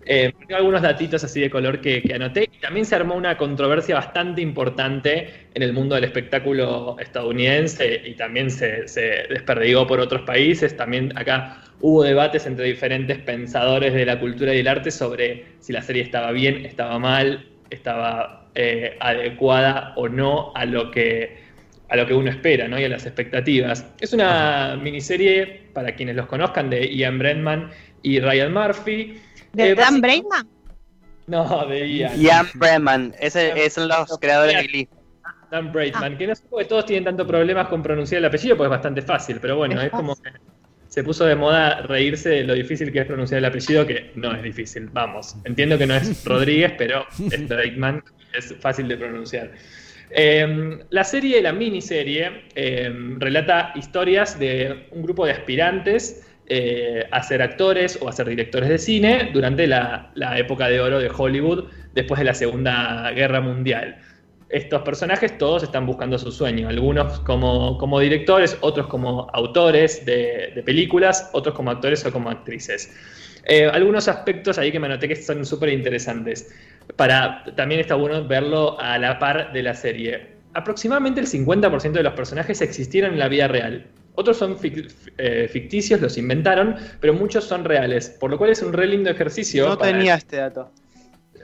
Eh, 0.06 0.34
algunos 0.52 0.82
datitos 0.82 1.24
así 1.24 1.42
de 1.42 1.52
color 1.52 1.80
que, 1.80 2.02
anoté. 2.12 2.50
Y 2.52 2.60
también 2.60 2.84
se 2.84 2.96
armó 2.96 3.14
una 3.14 3.38
controversia 3.38 3.94
bastante 3.94 4.42
importante 4.42 5.48
en 5.54 5.62
el 5.62 5.74
mundo 5.74 5.94
del 5.94 6.06
espectáculo 6.06 6.98
estadounidense 7.00 8.02
y 8.04 8.16
también 8.16 8.50
se, 8.50 8.88
se, 8.88 9.28
desperdigó 9.30 9.86
por 9.86 10.00
otros 10.00 10.24
países. 10.24 10.76
También 10.76 11.16
acá 11.16 11.62
hubo 11.80 12.02
debates 12.02 12.48
entre 12.48 12.66
diferentes 12.66 13.20
pensadores 13.20 13.94
de 13.94 14.08
la 14.08 14.20
cultura 14.20 14.56
y 14.56 14.60
el 14.62 14.68
arte 14.68 14.90
sobre 14.90 15.46
si 15.60 15.72
la 15.72 15.84
serie 15.84 16.02
estaba 16.02 16.32
bien, 16.32 16.66
estaba 16.66 16.98
mal, 16.98 17.46
estaba 17.70 18.44
eh, 18.56 18.98
adecuada 19.00 19.94
o 19.96 20.08
no 20.08 20.52
a 20.56 20.66
lo 20.66 20.92
que 20.92 21.43
a 21.94 21.96
lo 21.96 22.08
que 22.08 22.14
uno 22.16 22.32
espera 22.32 22.68
¿no? 22.68 22.80
y 22.80 22.86
a 22.86 22.90
las 22.90 23.06
expectativas. 23.06 23.86
Es 24.00 24.14
una 24.14 24.76
miniserie, 24.82 25.70
para 25.74 25.94
quienes 25.94 26.16
los 26.16 26.26
conozcan, 26.26 26.68
de 26.72 26.88
Ian 26.92 27.20
Brentman 27.20 27.70
y 28.02 28.20
Ryan 28.20 28.52
Murphy. 28.52 29.22
¿De 29.54 29.70
eh, 29.70 29.76
Dan 29.76 30.02
Brentman? 30.02 30.50
No, 31.28 31.68
de 31.68 31.88
Ian. 31.88 32.20
Ian 32.20 32.48
Brentman, 32.56 33.14
ese, 33.20 33.70
son 33.70 33.88
los 33.88 34.18
creadores 34.20 34.58
de 34.58 34.64
Glee. 34.64 34.90
Dan 35.52 35.72
Brentman, 35.72 36.18
que 36.18 36.26
no 36.26 36.34
sé 36.34 36.44
por 36.50 36.66
todos 36.66 36.88
tienen 36.88 37.04
tanto 37.04 37.28
problemas 37.28 37.68
con 37.68 37.84
pronunciar 37.84 38.18
el 38.20 38.26
apellido, 38.26 38.58
pues 38.58 38.66
es 38.66 38.72
bastante 38.72 39.04
fácil, 39.04 39.38
pero 39.40 39.58
bueno, 39.58 39.80
es, 39.80 39.92
como 39.92 40.16
que 40.16 40.32
se 40.88 41.04
puso 41.04 41.26
de 41.26 41.36
moda 41.36 41.84
reírse 41.84 42.30
de 42.30 42.44
lo 42.44 42.56
difícil 42.56 42.92
que 42.92 43.02
es 43.02 43.06
pronunciar 43.06 43.38
el 43.38 43.46
apellido, 43.46 43.86
que 43.86 44.14
no 44.16 44.34
es 44.34 44.42
difícil, 44.42 44.90
vamos. 44.92 45.36
Entiendo 45.44 45.78
que 45.78 45.86
no 45.86 45.94
es 45.94 46.26
Rodríguez, 46.26 46.74
pero 46.76 47.06
es 47.32 47.48
Brentman, 47.48 48.04
es 48.34 48.56
fácil 48.60 48.88
de 48.88 48.98
pronunciar. 48.98 49.52
Em, 50.16 50.80
la 50.92 51.04
serie, 51.04 51.42
la 51.42 51.52
miniserie, 51.52 52.44
em, 52.54 53.20
relata 53.20 53.72
historias 53.76 54.38
de 54.38 54.86
un 54.92 55.02
grupo 55.02 55.26
de 55.26 55.32
aspirantes 55.32 56.24
eh, 56.46 57.08
a 57.10 57.24
ser 57.24 57.42
actores 57.42 57.98
o 58.00 58.08
a 58.08 58.12
ser 58.12 58.28
directores 58.30 58.70
de 58.70 58.78
cine 58.78 59.32
durante 59.34 59.66
la, 59.66 60.12
época 60.38 60.68
de 60.68 60.80
oro 60.80 61.00
de 61.00 61.10
Hollywood 61.10 61.66
después 61.96 62.20
de 62.20 62.26
la 62.26 62.36
Segunda 62.36 63.10
Guerra 63.12 63.42
Mundial. 63.42 63.98
Estos 64.50 64.84
personajes 64.84 65.36
todos 65.40 65.64
están 65.64 65.88
buscando 65.88 66.20
su 66.20 66.32
sueño, 66.32 66.70
algunos 66.70 67.20
como, 67.22 67.80
como 67.80 68.00
directores, 68.00 68.56
otros 68.62 68.86
como 68.86 69.28
autores 69.34 70.06
de, 70.06 70.52
de 70.54 70.62
películas, 70.62 71.32
otros 71.34 71.56
como 71.56 71.72
actores 71.72 72.06
o 72.06 72.12
como 72.12 72.30
actrices. 72.30 72.94
Eh, 73.46 73.66
algunos 73.66 74.08
aspectos 74.08 74.58
ahí 74.58 74.72
que 74.72 74.80
me 74.80 74.88
anoté 74.88 75.08
que 75.08 75.16
son 75.16 75.46
súper 75.46 75.70
interesantes. 75.70 76.54
Para, 76.96 77.44
también 77.56 77.82
está 77.82 77.96
bueno 77.96 78.26
verlo 78.28 78.80
a 78.80 78.98
la 78.98 79.20
par 79.20 79.52
de 79.54 79.64
la 79.64 79.74
serie. 79.74 80.34
Aproximadamente 80.54 81.20
el 81.20 81.28
50% 81.28 81.92
de 81.92 82.04
los 82.04 82.14
personajes 82.14 82.62
existieron 82.62 83.14
en 83.14 83.20
la 83.20 83.28
vida 83.28 83.48
real. 83.48 83.88
Otros 84.16 84.38
son 84.38 84.58
eh, 85.18 85.50
ficticios, 85.52 86.00
los 86.00 86.18
inventaron, 86.18 86.76
pero 87.00 87.14
muchos 87.14 87.46
son 87.46 87.66
reales, 87.66 88.10
por 88.20 88.30
lo 88.30 88.38
cual 88.38 88.52
es 88.52 88.62
un 88.62 88.72
re 88.72 88.86
lindo 88.88 89.10
ejercicio. 89.10 89.68
No 89.68 89.78
tenía 89.78 90.16
este 90.16 90.38
dato. 90.38 90.72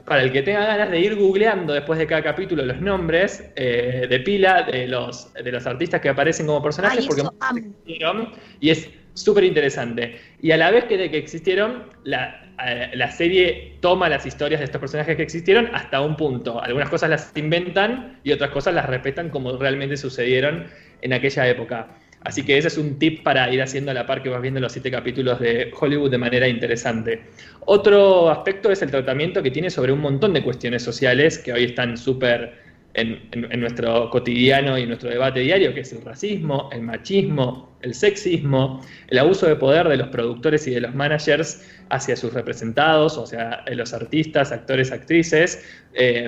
Para 0.06 0.22
el 0.22 0.32
que 0.32 0.44
tenga 0.44 0.66
ganas 0.66 0.92
de 0.92 1.00
ir 1.00 1.16
googleando 1.16 1.74
después 1.74 2.00
de 2.00 2.08
cada 2.08 2.24
capítulo 2.24 2.64
los 2.64 2.80
nombres 2.80 3.44
eh, 3.56 4.08
de 4.10 4.20
pila 4.20 4.64
de 4.64 4.88
los, 4.88 5.34
de 5.34 5.52
los 5.52 5.66
artistas 5.66 6.00
que 6.00 6.10
aparecen 6.10 6.46
como 6.46 6.62
personajes, 6.62 7.06
porque 7.06 7.24
existieron, 7.58 8.32
y 8.60 8.70
es 8.70 8.90
súper 9.14 9.44
interesante. 9.44 10.20
Y 10.42 10.52
a 10.52 10.58
la 10.58 10.72
vez 10.72 10.86
que 10.86 10.98
de 10.98 11.12
que 11.12 11.18
existieron, 11.18 11.86
la, 12.04 12.49
eh, 12.66 12.92
la 12.94 13.12
serie 13.12 13.78
toma 13.80 14.10
las 14.10 14.26
historias 14.26 14.60
de 14.60 14.66
estos 14.66 14.80
personajes 14.80 15.16
que 15.16 15.24
existieron 15.24 15.70
hasta 15.74 16.02
un 16.02 16.16
punto. 16.16 16.62
Algunas 16.62 16.90
cosas 16.90 17.10
las 17.10 17.32
inventan 17.36 18.20
y 18.24 18.32
otras 18.32 18.52
cosas 18.52 18.74
las 18.74 18.86
respetan 18.86 19.30
como 19.30 19.58
realmente 19.58 19.98
sucedieron 19.98 20.68
en 21.02 21.14
aquella 21.14 21.48
época. 21.48 21.88
Así 22.22 22.44
que 22.44 22.58
ese 22.58 22.68
es 22.68 22.78
un 22.78 23.00
tip 23.00 23.24
para 23.24 23.52
ir 23.54 23.62
haciendo 23.62 23.92
a 23.92 23.94
la 23.94 24.06
par 24.06 24.22
que 24.22 24.30
vas 24.30 24.42
viendo 24.42 24.60
los 24.60 24.74
siete 24.74 24.92
capítulos 24.92 25.40
de 25.40 25.72
Hollywood 25.80 26.12
de 26.12 26.18
manera 26.18 26.48
interesante. 26.48 27.22
Otro 27.66 28.30
aspecto 28.30 28.72
es 28.72 28.82
el 28.82 28.92
tratamiento 28.92 29.42
que 29.42 29.52
tiene 29.52 29.70
sobre 29.70 29.94
un 29.94 30.02
montón 30.02 30.34
de 30.34 30.44
cuestiones 30.44 30.84
sociales 30.84 31.38
que 31.38 31.54
hoy 31.54 31.64
están 31.64 31.98
súper 31.98 32.69
en, 33.00 33.60
nuestro 33.60 34.10
cotidiano 34.10 34.78
y 34.78 34.84
en 34.84 34.90
nuestro 34.90 35.10
debate 35.10 35.42
diario, 35.42 35.74
que 35.74 35.82
es 35.82 35.92
el 35.94 36.02
racismo, 36.02 36.70
el 36.72 36.82
machismo, 36.82 37.78
el 37.82 37.94
sexismo, 37.94 38.82
el 39.08 39.20
abuso 39.20 39.48
de 39.48 39.56
poder 39.56 39.88
de 39.88 39.98
los 39.98 40.10
productores 40.10 40.68
y 40.68 40.72
de 40.72 40.82
los 40.82 40.94
managers 40.94 41.66
hacia 41.90 42.16
sus 42.16 42.34
representados, 42.34 43.18
o 43.18 43.26
sea, 43.26 43.64
los 43.72 43.94
artistas, 43.94 44.52
actores, 44.52 44.92
actrices. 44.92 45.64
Eh, 45.94 46.28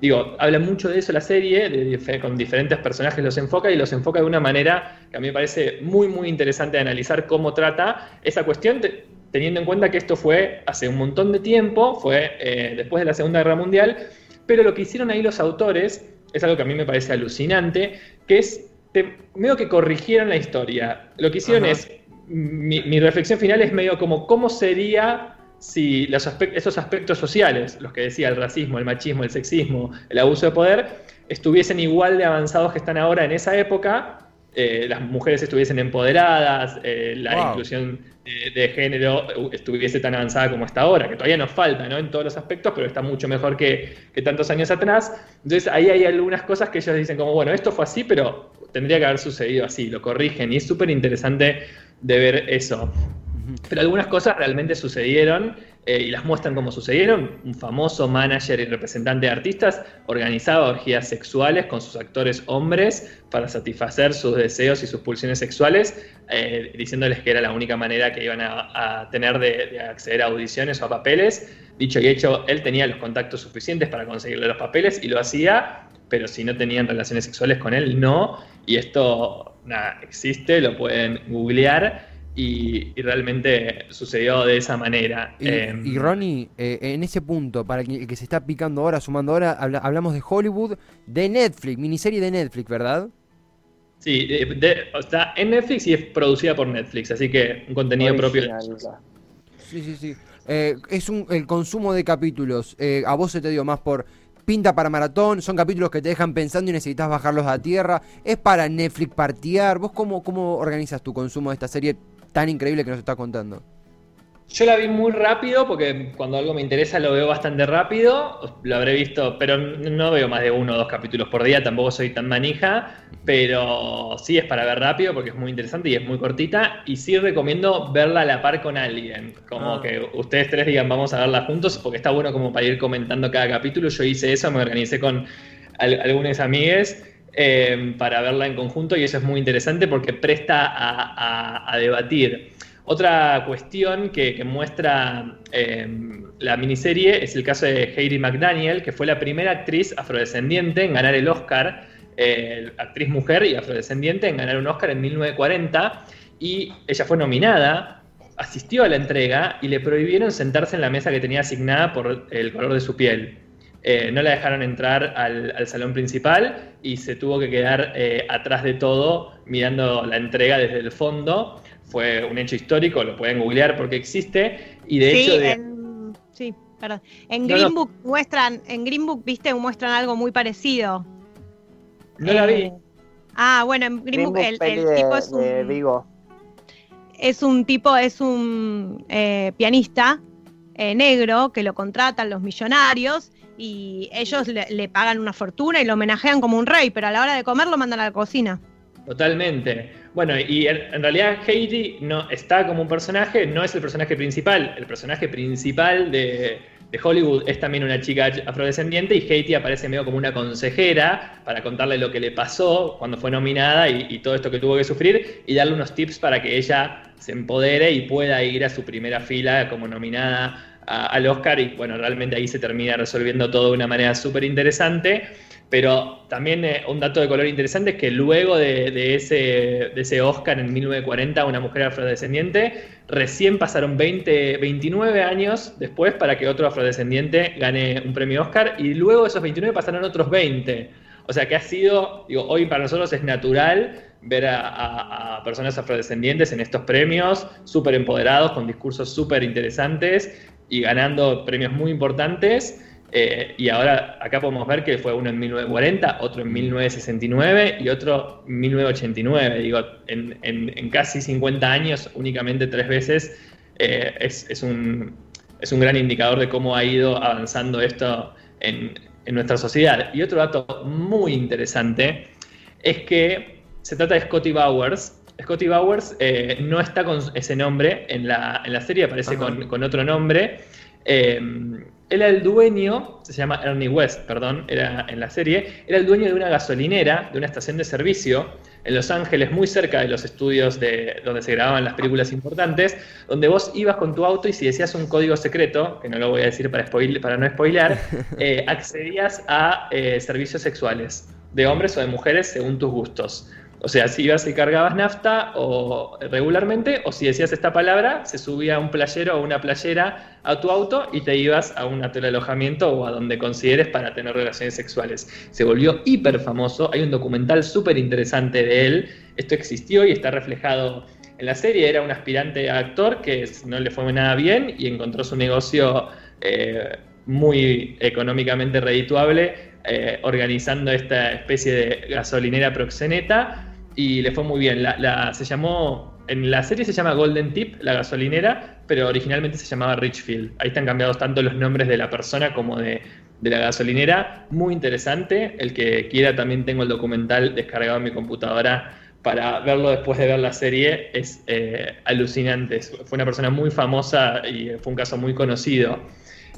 digo, 0.00 0.36
habla 0.38 0.58
mucho 0.58 0.88
de 0.88 0.98
eso 0.98 1.12
la 1.12 1.20
serie, 1.20 1.98
con 2.20 2.36
diferentes 2.36 2.78
personajes 2.78 3.24
los 3.24 3.38
enfoca 3.38 3.70
y 3.70 3.76
los 3.76 3.92
enfoca 3.92 4.20
de 4.20 4.26
una 4.26 4.40
manera 4.40 4.98
que 5.10 5.16
a 5.16 5.20
mí 5.20 5.28
me 5.28 5.32
parece 5.32 5.78
muy, 5.82 6.08
muy 6.08 6.28
interesante 6.28 6.76
de 6.76 6.82
analizar 6.82 7.26
cómo 7.26 7.54
trata 7.54 8.18
esa 8.22 8.44
cuestión, 8.44 8.80
teniendo 9.30 9.60
en 9.60 9.66
cuenta 9.66 9.90
que 9.90 9.98
esto 9.98 10.14
fue 10.16 10.62
hace 10.66 10.88
un 10.88 10.96
montón 10.96 11.32
de 11.32 11.40
tiempo, 11.40 11.98
fue 12.00 12.32
eh, 12.38 12.74
después 12.76 13.00
de 13.00 13.06
la 13.06 13.14
Segunda 13.14 13.40
Guerra 13.40 13.56
Mundial, 13.56 13.96
pero 14.46 14.62
lo 14.62 14.74
que 14.74 14.82
hicieron 14.82 15.10
ahí 15.10 15.22
los 15.22 15.40
autores 15.40 16.10
es 16.32 16.44
algo 16.44 16.56
que 16.56 16.62
a 16.62 16.66
mí 16.66 16.74
me 16.74 16.84
parece 16.84 17.12
alucinante, 17.12 18.00
que 18.26 18.38
es, 18.38 18.70
medio 19.34 19.56
que 19.56 19.68
corrigieron 19.68 20.28
la 20.28 20.36
historia. 20.36 21.10
Lo 21.16 21.30
que 21.30 21.38
hicieron 21.38 21.64
es, 21.64 21.90
mi, 22.26 22.82
mi 22.82 23.00
reflexión 23.00 23.38
final 23.38 23.62
es 23.62 23.72
medio 23.72 23.98
como 23.98 24.26
cómo 24.26 24.48
sería 24.48 25.36
si 25.64 26.06
esos 26.12 26.78
aspectos 26.78 27.16
sociales, 27.16 27.78
los 27.80 27.92
que 27.92 28.02
decía 28.02 28.28
el 28.28 28.36
racismo, 28.36 28.78
el 28.78 28.84
machismo, 28.84 29.24
el 29.24 29.30
sexismo, 29.30 29.92
el 30.10 30.18
abuso 30.18 30.46
de 30.46 30.52
poder, 30.52 30.86
estuviesen 31.28 31.80
igual 31.80 32.18
de 32.18 32.24
avanzados 32.24 32.72
que 32.72 32.78
están 32.78 32.98
ahora 32.98 33.24
en 33.24 33.32
esa 33.32 33.56
época, 33.56 34.23
eh, 34.54 34.86
las 34.88 35.00
mujeres 35.00 35.42
estuviesen 35.42 35.78
empoderadas, 35.78 36.78
eh, 36.82 37.14
la 37.16 37.50
inclusión 37.50 37.98
de, 38.24 38.68
género 38.68 39.50
estuviese 39.52 40.00
tan 40.00 40.14
avanzada 40.14 40.50
como 40.50 40.64
está 40.64 40.82
ahora, 40.82 41.08
que 41.08 41.16
todavía 41.16 41.36
nos 41.36 41.50
falta 41.50 41.86
¿no? 41.88 41.98
en 41.98 42.10
todos 42.10 42.24
los 42.24 42.36
aspectos, 42.36 42.72
pero 42.74 42.86
está 42.86 43.02
mucho 43.02 43.28
mejor 43.28 43.56
que, 43.56 43.94
que 44.14 44.22
tantos 44.22 44.50
años 44.50 44.70
atrás. 44.70 45.12
Entonces 45.42 45.66
ahí 45.66 45.90
hay 45.90 46.04
algunas 46.04 46.42
cosas 46.42 46.70
que 46.70 46.78
ellos 46.78 46.96
dicen 46.96 47.16
como, 47.16 47.32
bueno, 47.32 47.52
esto 47.52 47.70
fue 47.70 47.84
así, 47.84 48.04
pero 48.04 48.52
tendría 48.72 48.98
que 48.98 49.06
haber 49.06 49.18
sucedido 49.18 49.66
así, 49.66 49.88
lo 49.88 50.00
corrigen 50.00 50.52
y 50.52 50.56
es 50.56 50.66
súper 50.66 50.90
interesante 50.90 51.66
de 52.00 52.18
ver 52.18 52.44
eso. 52.48 52.92
Pero 53.68 53.80
algunas 53.80 54.06
cosas 54.06 54.36
realmente 54.36 54.74
sucedieron 54.74 55.56
eh, 55.86 56.04
y 56.04 56.10
las 56.10 56.24
muestran 56.24 56.54
como 56.54 56.72
sucedieron. 56.72 57.40
Un 57.44 57.54
famoso 57.54 58.08
manager 58.08 58.58
y 58.58 58.64
representante 58.64 59.26
de 59.26 59.32
artistas 59.32 59.82
organizaba 60.06 60.70
orgías 60.70 61.08
sexuales 61.08 61.66
con 61.66 61.82
sus 61.82 61.96
actores 61.96 62.42
hombres 62.46 63.22
para 63.30 63.48
satisfacer 63.48 64.14
sus 64.14 64.36
deseos 64.36 64.82
y 64.82 64.86
sus 64.86 65.00
pulsiones 65.00 65.40
sexuales, 65.40 66.06
eh, 66.30 66.72
diciéndoles 66.78 67.20
que 67.20 67.32
era 67.32 67.42
la 67.42 67.52
única 67.52 67.76
manera 67.76 68.12
que 68.12 68.24
iban 68.24 68.40
a, 68.40 69.08
tener 69.10 69.38
de, 69.38 69.78
acceder 69.80 70.22
a 70.22 70.26
audiciones 70.26 70.80
o 70.80 70.86
a 70.86 70.88
papeles. 70.88 71.54
Dicho 71.78 72.00
y 72.00 72.08
hecho, 72.08 72.46
él 72.48 72.62
tenía 72.62 72.86
los 72.86 72.96
contactos 72.96 73.42
suficientes 73.42 73.88
para 73.90 74.06
conseguirle 74.06 74.48
los 74.48 74.56
papeles 74.56 75.00
y 75.02 75.08
lo 75.08 75.20
hacía, 75.20 75.88
pero 76.08 76.28
si 76.28 76.44
no 76.44 76.56
tenían 76.56 76.88
relaciones 76.88 77.24
sexuales 77.26 77.58
con 77.58 77.74
él, 77.74 78.00
no. 78.00 78.42
Y 78.64 78.76
esto 78.76 79.58
nada, 79.66 79.98
existe, 80.02 80.62
lo 80.62 80.76
pueden 80.78 81.20
googlear 81.28 82.13
y, 82.36 82.92
realmente 83.00 83.86
sucedió 83.90 84.44
de 84.44 84.56
esa 84.56 84.76
manera. 84.76 85.36
Y, 85.38 85.48
em, 85.48 85.96
Ronnie, 85.96 86.48
eh, 86.58 86.78
en 86.80 87.02
ese 87.02 87.20
punto, 87.20 87.64
para 87.64 87.82
el 87.82 88.06
que 88.06 88.16
se 88.16 88.24
está 88.24 88.44
picando 88.44 88.82
ahora, 88.82 89.00
sumando 89.00 89.32
ahora, 89.32 89.52
hablamos 89.52 90.14
de 90.14 90.22
Hollywood, 90.26 90.76
de 91.06 91.28
Netflix, 91.28 91.78
miniserie 91.78 92.20
de 92.20 92.30
Netflix, 92.30 92.68
¿verdad? 92.68 93.08
Sí, 93.98 94.28
está 94.28 95.32
en 95.36 95.50
Netflix 95.50 95.86
y 95.86 95.94
es 95.94 96.04
producida 96.06 96.54
por 96.54 96.66
Netflix, 96.66 97.10
así 97.10 97.30
que 97.30 97.64
un 97.68 97.74
contenido 97.74 98.14
propio. 98.16 98.42
Sí, 99.58 99.82
sí, 99.82 99.96
sí. 99.96 100.14
Eh, 100.46 100.76
es 100.90 101.08
un, 101.08 101.26
el 101.30 101.46
consumo 101.46 101.94
de 101.94 102.04
capítulos. 102.04 102.76
Eh, 102.78 103.02
a 103.06 103.14
vos 103.14 103.32
se 103.32 103.40
te 103.40 103.48
dio 103.48 103.64
más 103.64 103.80
por 103.80 104.04
pinta 104.44 104.74
para 104.74 104.90
maratón, 104.90 105.40
son 105.40 105.56
capítulos 105.56 105.90
que 105.90 106.02
te 106.02 106.10
dejan 106.10 106.34
pensando 106.34 106.70
y 106.70 106.74
necesitas 106.74 107.08
bajarlos 107.08 107.46
a 107.46 107.58
tierra. 107.58 108.02
Es 108.24 108.36
para 108.36 108.68
Netflix 108.68 109.14
partear. 109.14 109.78
¿Vos 109.78 109.92
cómo, 109.92 110.22
cómo 110.22 110.56
organizas 110.56 111.02
tu 111.02 111.14
consumo 111.14 111.50
de 111.50 111.54
esta 111.54 111.68
serie 111.68 111.96
tan 112.34 112.50
increíble 112.50 112.84
que 112.84 112.90
nos 112.90 112.98
está 112.98 113.16
contando? 113.16 113.62
Yo 114.50 114.66
la 114.66 114.76
vi 114.76 114.88
muy 114.88 115.10
rápido 115.10 115.66
porque 115.66 116.12
cuando 116.16 116.36
algo 116.36 116.52
me 116.52 116.60
interesa 116.60 116.98
lo 116.98 117.12
veo 117.12 117.26
bastante 117.26 117.64
rápido. 117.64 118.60
Lo 118.62 118.76
habré 118.76 118.92
visto, 118.92 119.38
pero 119.38 119.56
no 119.56 120.10
veo 120.10 120.28
más 120.28 120.42
de 120.42 120.50
uno 120.50 120.74
o 120.74 120.76
dos 120.76 120.88
capítulos 120.88 121.28
por 121.28 121.42
día, 121.42 121.62
tampoco 121.62 121.90
soy 121.90 122.10
tan 122.10 122.28
manija, 122.28 122.94
pero 123.24 124.16
sí 124.18 124.36
es 124.36 124.44
para 124.44 124.64
ver 124.66 124.80
rápido 124.80 125.14
porque 125.14 125.30
es 125.30 125.36
muy 125.36 125.50
interesante 125.50 125.88
y 125.88 125.94
es 125.94 126.04
muy 126.04 126.18
cortita. 126.18 126.82
Y 126.84 126.96
sí 126.96 127.18
recomiendo 127.18 127.90
verla 127.92 128.20
a 128.20 128.24
la 128.26 128.42
par 128.42 128.60
con 128.60 128.76
alguien, 128.76 129.34
como 129.48 129.76
ah. 129.76 129.82
que 129.82 130.06
ustedes 130.12 130.50
tres 130.50 130.66
digan 130.66 130.88
vamos 130.88 131.14
a 131.14 131.20
verla 131.20 131.46
juntos 131.46 131.78
porque 131.78 131.96
está 131.96 132.10
bueno 132.10 132.32
como 132.32 132.52
para 132.52 132.66
ir 132.66 132.78
comentando 132.78 133.30
cada 133.30 133.48
capítulo. 133.48 133.88
Yo 133.88 134.04
hice 134.04 134.34
eso, 134.34 134.50
me 134.50 134.60
organicé 134.60 135.00
con 135.00 135.26
algunas 135.78 136.38
amigues 136.38 137.13
Em, 137.36 137.98
para 137.98 138.20
verla 138.20 138.46
en 138.46 138.54
conjunto 138.54 138.96
y 138.96 139.02
eso 139.02 139.18
es 139.18 139.24
muy 139.24 139.40
interesante 139.40 139.88
porque 139.88 140.12
presta 140.12 140.72
a, 140.72 141.76
debatir. 141.78 142.52
Otra 142.84 143.44
cuestión 143.44 144.10
que, 144.10 144.40
muestra 144.44 145.38
em, 145.50 146.26
la 146.38 146.56
miniserie 146.56 147.24
es 147.24 147.34
el 147.34 147.42
caso 147.42 147.66
de 147.66 147.92
Heidi 147.96 148.20
McDaniel, 148.20 148.82
que 148.82 148.92
fue 148.92 149.06
la 149.06 149.18
primera 149.18 149.50
actriz 149.50 149.94
afrodescendiente 149.96 150.84
en 150.84 150.94
ganar 150.94 151.14
el 151.16 151.26
Oscar, 151.26 151.88
eh, 152.16 152.70
actriz 152.78 153.08
mujer 153.08 153.44
y 153.44 153.56
afrodescendiente 153.56 154.28
en 154.28 154.36
ganar 154.36 154.56
un 154.56 154.68
Oscar 154.68 154.90
en 154.90 155.00
1940, 155.00 156.04
y 156.38 156.72
ella 156.86 157.04
fue 157.04 157.16
nominada, 157.16 158.02
asistió 158.36 158.84
a 158.84 158.88
la 158.88 158.96
entrega 158.96 159.58
y 159.60 159.68
le 159.68 159.80
prohibieron 159.80 160.30
sentarse 160.30 160.76
en 160.76 160.82
la 160.82 160.90
mesa 160.90 161.10
que 161.10 161.18
tenía 161.18 161.40
asignada 161.40 161.92
por 161.92 162.28
el 162.30 162.52
color 162.52 162.74
de 162.74 162.80
su 162.80 162.94
piel. 162.94 163.43
Eh, 163.86 164.10
no 164.10 164.22
la 164.22 164.30
dejaron 164.30 164.62
entrar 164.62 165.12
al, 165.14 165.66
salón 165.66 165.92
principal 165.92 166.72
y 166.82 166.96
se 166.96 167.16
tuvo 167.16 167.38
que 167.38 167.50
quedar 167.50 167.92
eh, 167.94 168.26
atrás 168.30 168.62
de 168.62 168.72
todo 168.72 169.32
mirando 169.44 170.06
la 170.06 170.16
entrega 170.16 170.56
desde 170.56 170.78
el 170.78 170.90
fondo. 170.90 171.60
Fue 171.82 172.24
un 172.24 172.38
hecho 172.38 172.56
histórico, 172.56 173.04
lo 173.04 173.14
pueden 173.14 173.40
googlear 173.40 173.76
porque 173.76 173.96
existe. 173.96 174.78
Y 174.86 175.00
de 175.00 175.12
hecho. 175.12 175.38
En, 175.38 176.16
sí, 176.32 176.54
perdón. 176.80 177.02
En 177.28 177.46
Green 177.46 177.74
Book 177.74 177.90
muestran, 178.04 178.62
en 178.66 178.86
Green 178.86 179.04
Book, 179.04 179.22
viste, 179.22 179.52
muestran 179.52 179.92
algo 179.92 180.16
muy 180.16 180.32
parecido. 180.32 181.04
No 182.18 182.32
la 182.32 182.46
vi. 182.46 182.54
Eh, 182.54 182.72
ah, 183.34 183.64
bueno, 183.66 183.84
en 183.84 184.02
Green, 184.02 184.24
Book, 184.24 184.38
el, 184.38 184.58
tipo 184.58 185.14
es 185.14 185.30
un. 185.30 186.04
Es 187.18 187.42
un 187.42 187.66
tipo, 187.66 187.94
es 187.94 188.22
un 188.22 189.04
pianista 189.58 190.22
negro 190.74 191.52
que 191.52 191.62
lo 191.62 191.74
contratan 191.74 192.30
los 192.30 192.40
millonarios 192.40 193.30
y 193.56 194.08
ellos 194.12 194.48
le, 194.48 194.88
pagan 194.88 195.18
una 195.18 195.32
fortuna 195.32 195.80
y 195.80 195.84
lo 195.84 195.94
homenajean 195.94 196.40
como 196.40 196.58
un 196.58 196.66
rey, 196.66 196.90
pero 196.90 197.06
a 197.06 197.10
la 197.10 197.22
hora 197.22 197.34
de 197.34 197.44
comer 197.44 197.68
lo 197.68 197.76
mandan 197.76 198.00
a 198.00 198.04
la 198.04 198.12
cocina. 198.12 198.60
Totalmente. 199.06 199.92
Bueno, 200.14 200.38
y 200.38 200.66
en, 200.66 201.02
realidad 201.02 201.38
Heidi 201.46 201.98
no 202.00 202.28
está 202.30 202.66
como 202.66 202.82
un 202.82 202.88
personaje, 202.88 203.46
no 203.46 203.62
es 203.62 203.74
el 203.74 203.80
personaje 203.80 204.16
principal. 204.16 204.74
El 204.78 204.86
personaje 204.86 205.28
principal 205.28 206.10
de, 206.10 206.58
Hollywood 207.02 207.42
es 207.48 207.58
también 207.58 207.82
una 207.82 208.00
chica 208.00 208.30
afrodescendiente 208.46 209.16
y 209.16 209.26
Heidi 209.28 209.54
aparece 209.54 209.88
medio 209.88 210.04
como 210.04 210.16
una 210.16 210.32
consejera 210.32 211.42
para 211.44 211.60
contarle 211.60 211.98
lo 211.98 212.12
que 212.12 212.20
le 212.20 212.30
pasó 212.30 212.94
cuando 213.00 213.16
fue 213.16 213.32
nominada 213.32 213.88
y 213.88 214.16
todo 214.20 214.36
esto 214.36 214.48
que 214.48 214.60
tuvo 214.60 214.76
que 214.76 214.84
sufrir 214.84 215.42
y 215.44 215.54
darle 215.54 215.72
unos 215.72 215.92
tips 215.92 216.20
para 216.20 216.40
que 216.40 216.56
ella 216.56 217.02
se 217.18 217.32
empodere 217.32 217.90
y 217.90 218.02
pueda 218.02 218.42
ir 218.44 218.64
a 218.64 218.68
su 218.68 218.84
primera 218.84 219.18
fila 219.18 219.68
como 219.68 219.88
nominada 219.88 220.73
al 220.86 221.26
Oscar 221.26 221.58
y 221.60 221.68
bueno, 221.76 221.96
realmente 221.96 222.36
ahí 222.36 222.48
se 222.48 222.58
termina 222.58 222.96
resolviendo 222.96 223.50
todo 223.50 223.68
de 223.68 223.74
una 223.74 223.86
manera 223.86 224.14
súper 224.14 224.44
interesante. 224.44 225.24
Pero 225.70 226.26
también 226.28 226.64
eh, 226.64 226.82
un 226.86 227.00
dato 227.00 227.20
de 227.20 227.26
color 227.26 227.46
interesante 227.46 227.90
es 227.90 227.96
que 227.96 228.10
luego 228.10 228.56
de, 228.56 229.16
ese, 229.16 229.90
de 229.94 230.00
ese 230.00 230.20
Oscar 230.20 230.60
en 230.60 230.72
1940, 230.72 231.44
Una 231.46 231.58
mujer 231.58 231.84
afrodescendiente, 231.84 232.84
recién 233.08 233.58
pasaron 233.58 233.96
20, 233.96 234.58
29 234.58 235.22
años 235.22 235.74
después 235.78 236.14
para 236.14 236.38
que 236.38 236.48
otro 236.48 236.66
afrodescendiente 236.66 237.54
gane 237.58 238.02
un 238.04 238.12
premio 238.12 238.42
Oscar 238.42 238.76
y 238.78 238.94
luego 238.94 239.22
de 239.22 239.28
esos 239.28 239.42
29 239.42 239.74
pasaron 239.74 240.04
otros 240.04 240.30
20. 240.30 240.90
O 241.26 241.32
sea 241.32 241.48
que 241.48 241.56
ha 241.56 241.60
sido, 241.60 242.26
digo, 242.28 242.46
hoy 242.46 242.66
para 242.66 242.82
nosotros 242.82 243.12
es 243.12 243.24
natural 243.24 244.00
ver 244.20 244.46
a, 244.46 245.42
personas 245.44 245.76
afrodescendientes 245.76 246.52
en 246.52 246.60
estos 246.60 246.82
premios, 246.82 247.46
súper 247.64 247.94
empoderados, 247.94 248.52
con 248.52 248.66
discursos 248.66 249.12
súper 249.12 249.42
interesantes 249.42 250.48
y 250.68 250.80
ganando 250.80 251.44
premios 251.44 251.72
muy 251.72 251.90
importantes. 251.90 252.80
Eh, 253.16 253.54
y 253.58 253.68
ahora 253.68 254.18
acá 254.20 254.40
podemos 254.40 254.66
ver 254.66 254.82
que 254.82 254.98
fue 254.98 255.12
uno 255.12 255.30
en 255.30 255.38
1940, 255.38 256.18
otro 256.20 256.42
en 256.42 256.52
1969 256.52 257.78
y 257.80 257.88
otro 257.88 258.42
en 258.48 258.58
1989. 258.58 259.58
Digo, 259.60 259.78
en, 260.08 260.90
casi 260.90 261.20
50 261.20 261.70
años, 261.70 262.10
únicamente 262.14 262.66
tres 262.66 262.88
veces, 262.88 263.40
eh, 263.78 264.14
es, 264.18 264.62
un, 264.64 265.14
es, 265.60 265.70
un, 265.70 265.78
gran 265.78 265.96
indicador 265.96 266.40
de 266.40 266.48
cómo 266.48 266.74
ha 266.74 266.82
ido 266.82 267.16
avanzando 267.16 267.80
esto 267.80 268.34
en, 268.58 268.94
nuestra 269.32 269.56
sociedad. 269.56 270.12
Y 270.12 270.22
otro 270.22 270.38
dato 270.38 270.82
muy 270.84 271.32
interesante 271.32 272.26
es 272.82 272.98
que 273.04 273.60
se 273.82 273.96
trata 273.96 274.14
de 274.14 274.22
Scotty 274.22 274.52
Bowers. 274.52 275.23
Scotty 275.42 275.68
Bowers 275.68 276.16
eh, 276.20 276.58
no 276.60 276.80
está 276.80 277.04
con 277.04 277.20
ese 277.34 277.56
nombre 277.56 278.06
en 278.08 278.28
la, 278.28 278.62
en 278.64 278.72
la 278.72 278.80
serie, 278.80 279.04
aparece 279.04 279.36
con, 279.36 279.66
con, 279.68 279.82
otro 279.82 280.04
nombre. 280.04 280.60
Eh, 281.04 281.40
él 282.10 282.22
era 282.22 282.28
el 282.28 282.42
dueño, 282.42 283.20
se 283.22 283.32
llama 283.32 283.60
Ernie 283.64 283.88
West, 283.88 284.20
perdón, 284.20 284.64
era 284.68 285.06
en 285.08 285.20
la 285.20 285.30
serie, 285.30 285.84
era 285.86 285.98
el 285.98 286.06
dueño 286.06 286.26
de 286.26 286.34
una 286.34 286.48
gasolinera, 286.48 287.30
de 287.32 287.38
una 287.38 287.46
estación 287.46 287.76
de 287.76 287.84
servicio 287.84 288.46
en 288.84 288.94
Los 288.94 289.10
Ángeles, 289.10 289.50
muy 289.50 289.66
cerca 289.66 290.00
de 290.00 290.08
los 290.08 290.24
estudios 290.24 290.78
de, 290.78 291.22
donde 291.24 291.40
se 291.40 291.52
grababan 291.52 291.84
las 291.84 291.94
películas 291.94 292.30
importantes, 292.32 292.96
donde 293.26 293.48
vos 293.48 293.72
ibas 293.74 293.96
con 293.96 294.14
tu 294.14 294.24
auto 294.24 294.48
y 294.48 294.52
si 294.52 294.66
decías 294.66 294.94
un 294.94 295.06
código 295.06 295.36
secreto, 295.36 295.98
que 296.00 296.08
no 296.08 296.18
lo 296.18 296.30
voy 296.30 296.42
a 296.42 296.46
decir 296.46 296.70
para, 296.70 296.84
para 296.84 297.36
no 297.36 297.48
spoilear, 297.48 297.98
eh, 298.38 298.64
accedías 298.68 299.42
a 299.48 299.88
eh, 299.90 300.20
servicios 300.20 300.62
sexuales, 300.62 301.28
de 301.52 301.66
hombres 301.66 301.96
o 301.96 302.00
de 302.00 302.06
mujeres 302.06 302.48
según 302.48 302.78
tus 302.78 302.90
gustos. 302.90 303.50
O 303.84 303.88
sea, 303.88 304.08
si 304.08 304.22
ibas 304.22 304.46
y 304.46 304.54
cargabas 304.54 304.96
nafta 304.96 305.52
o 305.54 306.16
regularmente, 306.18 307.02
o 307.04 307.12
si 307.12 307.26
decías 307.26 307.52
esta 307.52 307.74
palabra, 307.74 308.24
se 308.24 308.38
subía 308.38 308.78
un 308.78 308.90
playero 308.90 309.38
o 309.38 309.42
una 309.42 309.60
playera 309.60 310.38
a 310.42 310.58
tu 310.58 310.70
auto 310.70 311.06
y 311.12 311.20
te 311.20 311.36
ibas 311.36 311.74
a 311.76 311.84
un 311.84 312.02
alojamiento 312.02 312.90
o 312.90 313.06
a 313.06 313.10
donde 313.10 313.36
consideres 313.36 313.88
para 313.88 314.14
tener 314.14 314.34
relaciones 314.34 314.74
sexuales. 314.74 315.28
Se 315.50 315.64
volvió 315.64 316.00
hiper 316.06 316.40
famoso, 316.40 316.90
hay 316.94 317.02
un 317.02 317.10
documental 317.10 317.62
súper 317.62 317.98
interesante 317.98 318.64
de 318.64 318.86
él, 318.86 319.08
esto 319.36 319.54
existió 319.54 320.06
y 320.06 320.12
está 320.12 320.30
reflejado 320.30 321.04
en 321.36 321.44
la 321.44 321.54
serie, 321.54 321.86
era 321.86 322.00
un 322.00 322.10
aspirante 322.10 322.70
a 322.70 322.78
actor 322.78 323.20
que 323.20 323.44
no 323.66 323.78
le 323.78 323.90
fue 323.90 324.10
nada 324.14 324.34
bien 324.34 324.76
y 324.78 324.86
encontró 324.86 325.24
su 325.24 325.36
negocio 325.36 326.08
eh, 326.40 326.96
muy 327.26 327.98
económicamente 328.00 328.80
redituable 328.80 329.74
eh, 329.84 330.20
organizando 330.22 330.90
esta 330.90 331.32
especie 331.32 331.72
de 331.74 332.06
gasolinera 332.08 332.72
proxeneta 332.72 333.73
y 333.96 334.22
le 334.22 334.32
fue 334.32 334.44
muy 334.44 334.60
bien. 334.60 334.82
La, 334.82 335.32
se 335.34 335.44
llamó, 335.44 336.18
en 336.28 336.50
la 336.50 336.62
serie 336.62 336.84
se 336.84 336.92
llama 336.92 337.14
Golden 337.14 337.52
Tip, 337.52 337.76
la 337.80 337.94
gasolinera, 337.94 338.80
pero 338.86 339.08
originalmente 339.08 339.58
se 339.58 339.66
llamaba 339.66 339.96
Richfield. 339.96 340.52
Ahí 340.58 340.68
están 340.68 340.86
cambiados 340.86 341.18
tanto 341.18 341.42
los 341.42 341.54
nombres 341.54 341.88
de 341.88 341.96
la 341.96 342.10
persona 342.10 342.54
como 342.54 342.78
de, 342.78 343.02
la 343.42 343.58
gasolinera. 343.58 344.46
Muy 344.50 344.72
interesante. 344.72 345.54
El 345.58 345.74
que 345.74 346.08
quiera 346.08 346.34
también 346.34 346.64
tengo 346.64 346.82
el 346.82 346.88
documental 346.88 347.54
descargado 347.54 347.98
en 347.98 348.04
mi 348.04 348.10
computadora 348.10 348.98
para 349.22 349.60
verlo 349.60 349.90
después 349.90 350.18
de 350.18 350.26
ver 350.26 350.38
la 350.38 350.52
serie. 350.52 351.10
Es 351.12 351.42
eh, 351.46 351.96
alucinante. 352.04 352.80
Fue 352.80 353.16
una 353.16 353.24
persona 353.24 353.50
muy 353.50 353.70
famosa 353.70 354.46
y 354.46 354.70
fue 354.80 354.92
un 354.92 354.96
caso 354.96 355.16
muy 355.16 355.34
conocido. 355.34 355.98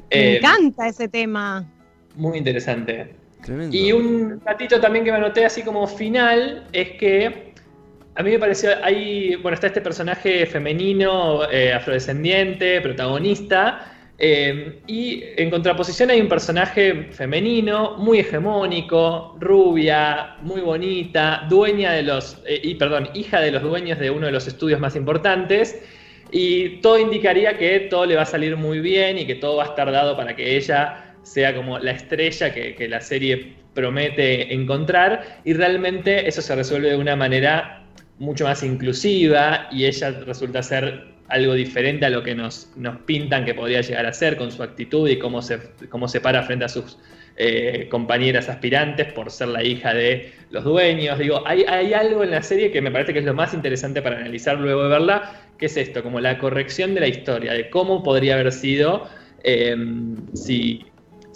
Me 0.09 0.35
eh, 0.35 0.37
encanta 0.37 0.87
ese 0.87 1.07
tema. 1.07 1.69
Muy 2.15 2.37
interesante. 2.37 3.26
Y 3.71 3.91
un 3.91 4.41
ratito 4.43 4.79
también 4.79 5.05
que 5.05 5.11
me 5.11 5.17
anoté 5.17 5.45
así 5.45 5.63
como 5.63 5.87
final 5.87 6.67
es 6.73 6.91
que 6.91 7.53
a 8.15 8.23
mí 8.23 8.31
me 8.31 8.39
pareció, 8.39 8.71
hay, 8.83 9.35
bueno, 9.35 9.53
está 9.53 9.67
este 9.67 9.81
personaje 9.81 10.47
femenino, 10.47 11.49
eh, 11.51 11.71
afrodescendiente, 11.71 12.81
protagonista, 12.81 13.93
eh, 14.17 14.79
y 14.87 15.23
en 15.37 15.51
contraposición 15.51 16.09
hay 16.09 16.19
un 16.19 16.27
personaje 16.27 17.09
femenino, 17.11 17.97
muy 17.97 18.19
hegemónico, 18.19 19.37
rubia, 19.39 20.37
muy 20.41 20.61
bonita, 20.61 21.45
dueña 21.47 21.91
de 21.91 22.01
los, 22.01 22.41
eh, 22.47 22.59
y 22.63 22.73
perdón, 22.73 23.09
hija 23.13 23.39
de 23.39 23.51
los 23.51 23.61
dueños 23.61 23.99
de 23.99 24.09
uno 24.09 24.25
de 24.25 24.31
los 24.31 24.47
estudios 24.47 24.79
más 24.79 24.95
importantes, 24.95 25.79
y 26.31 26.81
todo 26.81 26.97
indicaría 26.97 27.55
que 27.57 27.81
todo 27.81 28.07
le 28.07 28.15
va 28.15 28.23
a 28.23 28.25
salir 28.25 28.57
muy 28.57 28.79
bien 28.79 29.19
y 29.19 29.27
que 29.27 29.35
todo 29.35 29.57
va 29.57 29.65
a 29.65 29.67
estar 29.67 29.91
dado 29.91 30.17
para 30.17 30.35
que 30.35 30.57
ella 30.57 31.06
sea 31.27 31.55
como 31.55 31.77
la 31.79 31.91
estrella 31.91 32.53
que, 32.53 32.87
la 32.87 33.01
serie 33.01 33.55
promete 33.73 34.53
encontrar 34.53 35.41
y 35.43 35.53
realmente 35.53 36.27
eso 36.27 36.41
se 36.41 36.55
resuelve 36.55 36.89
de 36.89 36.97
una 36.97 37.15
manera 37.15 37.83
mucho 38.17 38.45
más 38.45 38.63
inclusiva 38.63 39.67
y 39.71 39.85
ella 39.85 40.11
resulta 40.25 40.63
ser 40.63 41.15
algo 41.27 41.53
diferente 41.53 42.05
a 42.05 42.09
lo 42.09 42.23
que 42.23 42.33
nos, 42.33 42.71
nos 42.77 43.01
pintan 43.01 43.43
que 43.45 43.53
podría 43.53 43.81
llegar 43.81 44.05
a 44.05 44.13
ser 44.13 44.37
con 44.37 44.51
su 44.51 44.63
actitud 44.63 45.09
y 45.09 45.19
cómo 45.19 45.41
se, 45.41 45.59
cómo 45.89 46.07
se 46.07 46.21
para 46.21 46.43
frente 46.43 46.65
a 46.65 46.69
sus 46.69 46.97
eh, 47.35 47.87
compañeras 47.91 48.47
aspirantes 48.49 49.11
por 49.11 49.29
ser 49.29 49.49
la 49.49 49.63
hija 49.63 49.93
de 49.93 50.31
los 50.49 50.63
dueños. 50.63 51.19
Digo, 51.19 51.43
hay, 51.45 51.65
hay, 51.67 51.93
algo 51.93 52.23
en 52.23 52.31
la 52.31 52.41
serie 52.41 52.71
que 52.71 52.81
me 52.81 52.89
parece 52.89 53.13
que 53.13 53.19
es 53.19 53.25
lo 53.25 53.33
más 53.33 53.53
interesante 53.53 54.01
para 54.01 54.17
analizar 54.17 54.57
luego 54.57 54.83
de 54.83 54.89
verla, 54.89 55.41
que 55.59 55.65
es 55.65 55.75
esto, 55.75 56.01
como 56.01 56.21
la 56.21 56.39
corrección 56.39 56.95
de 56.95 57.01
la 57.01 57.07
historia, 57.07 57.53
de 57.53 57.69
cómo 57.69 58.01
podría 58.01 58.35
haber 58.35 58.51
sido 58.53 59.07
eh, 59.43 59.75
si 60.33 60.85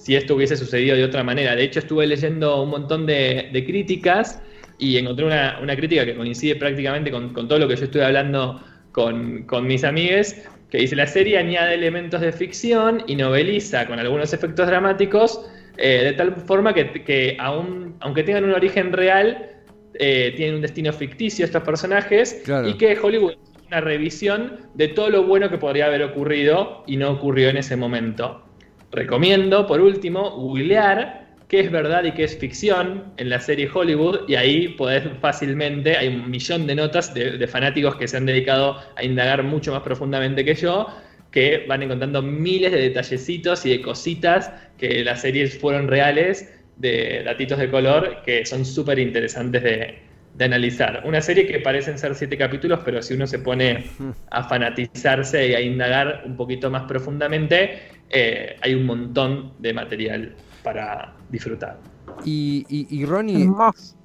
si 0.01 0.15
esto 0.15 0.35
hubiese 0.35 0.57
sucedido 0.57 0.95
de 0.95 1.03
otra 1.03 1.23
manera. 1.23 1.55
De 1.55 1.63
hecho, 1.63 1.79
estuve 1.79 2.07
leyendo 2.07 2.63
un 2.63 2.71
montón 2.71 3.05
de, 3.05 3.49
críticas 3.67 4.41
y 4.79 4.97
encontré 4.97 5.25
una, 5.25 5.75
crítica 5.75 6.05
que 6.05 6.15
coincide 6.15 6.55
prácticamente 6.55 7.11
con, 7.11 7.33
todo 7.33 7.59
lo 7.59 7.67
que 7.67 7.75
yo 7.75 7.85
estoy 7.85 8.01
hablando 8.01 8.63
con, 8.91 9.45
mis 9.67 9.83
amigues, 9.83 10.43
que 10.71 10.79
dice 10.79 10.95
la 10.95 11.05
serie 11.05 11.37
añade 11.37 11.75
elementos 11.75 12.19
de 12.19 12.31
ficción 12.31 13.03
y 13.05 13.15
noveliza 13.15 13.85
con 13.85 13.99
algunos 13.99 14.33
efectos 14.33 14.65
dramáticos, 14.65 15.45
eh, 15.77 16.03
de 16.03 16.13
tal 16.13 16.35
forma 16.35 16.73
que, 16.73 17.37
aunque 17.39 18.23
tengan 18.23 18.45
un 18.45 18.53
origen 18.53 18.91
real, 18.93 19.51
eh, 19.93 20.33
tienen 20.35 20.55
un 20.55 20.61
destino 20.61 20.91
ficticio 20.93 21.45
estos 21.45 21.61
personajes 21.61 22.43
y 22.65 22.73
que 22.73 22.97
Hollywood 22.99 23.33
es 23.33 23.67
una 23.67 23.81
revisión 23.81 24.61
de 24.73 24.87
todo 24.87 25.11
lo 25.11 25.23
bueno 25.25 25.51
que 25.51 25.59
podría 25.59 25.85
haber 25.85 26.01
ocurrido 26.01 26.83
y 26.87 26.97
no 26.97 27.11
ocurrió 27.11 27.49
en 27.49 27.57
ese 27.57 27.75
momento. 27.75 28.50
Recomiendo, 28.91 29.67
por 29.67 29.80
último, 29.80 30.32
googlear 30.32 31.21
qué 31.47 31.60
es 31.60 31.71
verdad 31.71 32.04
y 32.04 32.13
qué 32.13 32.23
es 32.23 32.38
ficción 32.38 33.13
en 33.17 33.30
la 33.30 33.39
serie 33.39 33.69
Hollywood 33.73 34.21
y 34.27 34.36
ahí 34.36 34.69
podés 34.69 35.04
fácilmente, 35.19 35.97
hay 35.97 36.08
un 36.08 36.30
millón 36.30 36.65
de 36.65 36.75
notas 36.75 37.13
de, 37.13 37.45
fanáticos 37.47 37.95
que 37.97 38.08
se 38.08 38.17
han 38.17 38.25
dedicado 38.25 38.77
a 38.95 39.04
indagar 39.04 39.43
mucho 39.43 39.73
más 39.73 39.82
profundamente 39.82 40.45
que 40.45 40.56
yo, 40.56 40.88
que 41.30 41.65
van 41.67 41.84
encontrando 41.84 42.21
miles 42.21 42.71
de 42.71 42.80
detallecitos 42.80 43.65
y 43.65 43.71
de 43.71 43.82
cositas 43.82 44.51
que 44.77 45.04
las 45.04 45.21
series 45.21 45.58
fueron 45.60 45.88
reales, 45.88 46.54
de 46.77 47.21
datitos 47.23 47.60
de 47.60 47.69
color 47.69 48.21
que 48.25 48.45
son 48.45 48.65
súper 48.65 48.97
interesantes 48.97 49.62
de, 49.62 49.99
de 50.34 50.45
analizar. 50.45 51.04
Una 51.06 51.21
serie 51.21 51.45
que 51.45 51.60
parecen 51.60 51.97
ser 51.97 52.15
siete 52.15 52.38
capítulos, 52.38 52.80
pero 52.84 53.01
si 53.01 53.13
uno 53.13 53.27
se 53.27 53.39
pone 53.39 53.86
a 54.30 54.43
fanatizarse 54.43 55.49
y 55.49 55.54
a 55.54 55.62
indagar 55.62 56.23
un 56.25 56.36
poquito 56.36 56.71
más 56.71 56.84
profundamente, 56.84 58.00
eh, 58.12 58.58
hay 58.62 58.76
un 58.76 58.86
montón 58.86 59.54
de 59.60 59.74
material 59.74 60.36
para 60.63 61.13
disfrutar. 61.30 61.78
Y, 62.26 62.65
y, 62.69 63.06
Ronnie, 63.06 63.50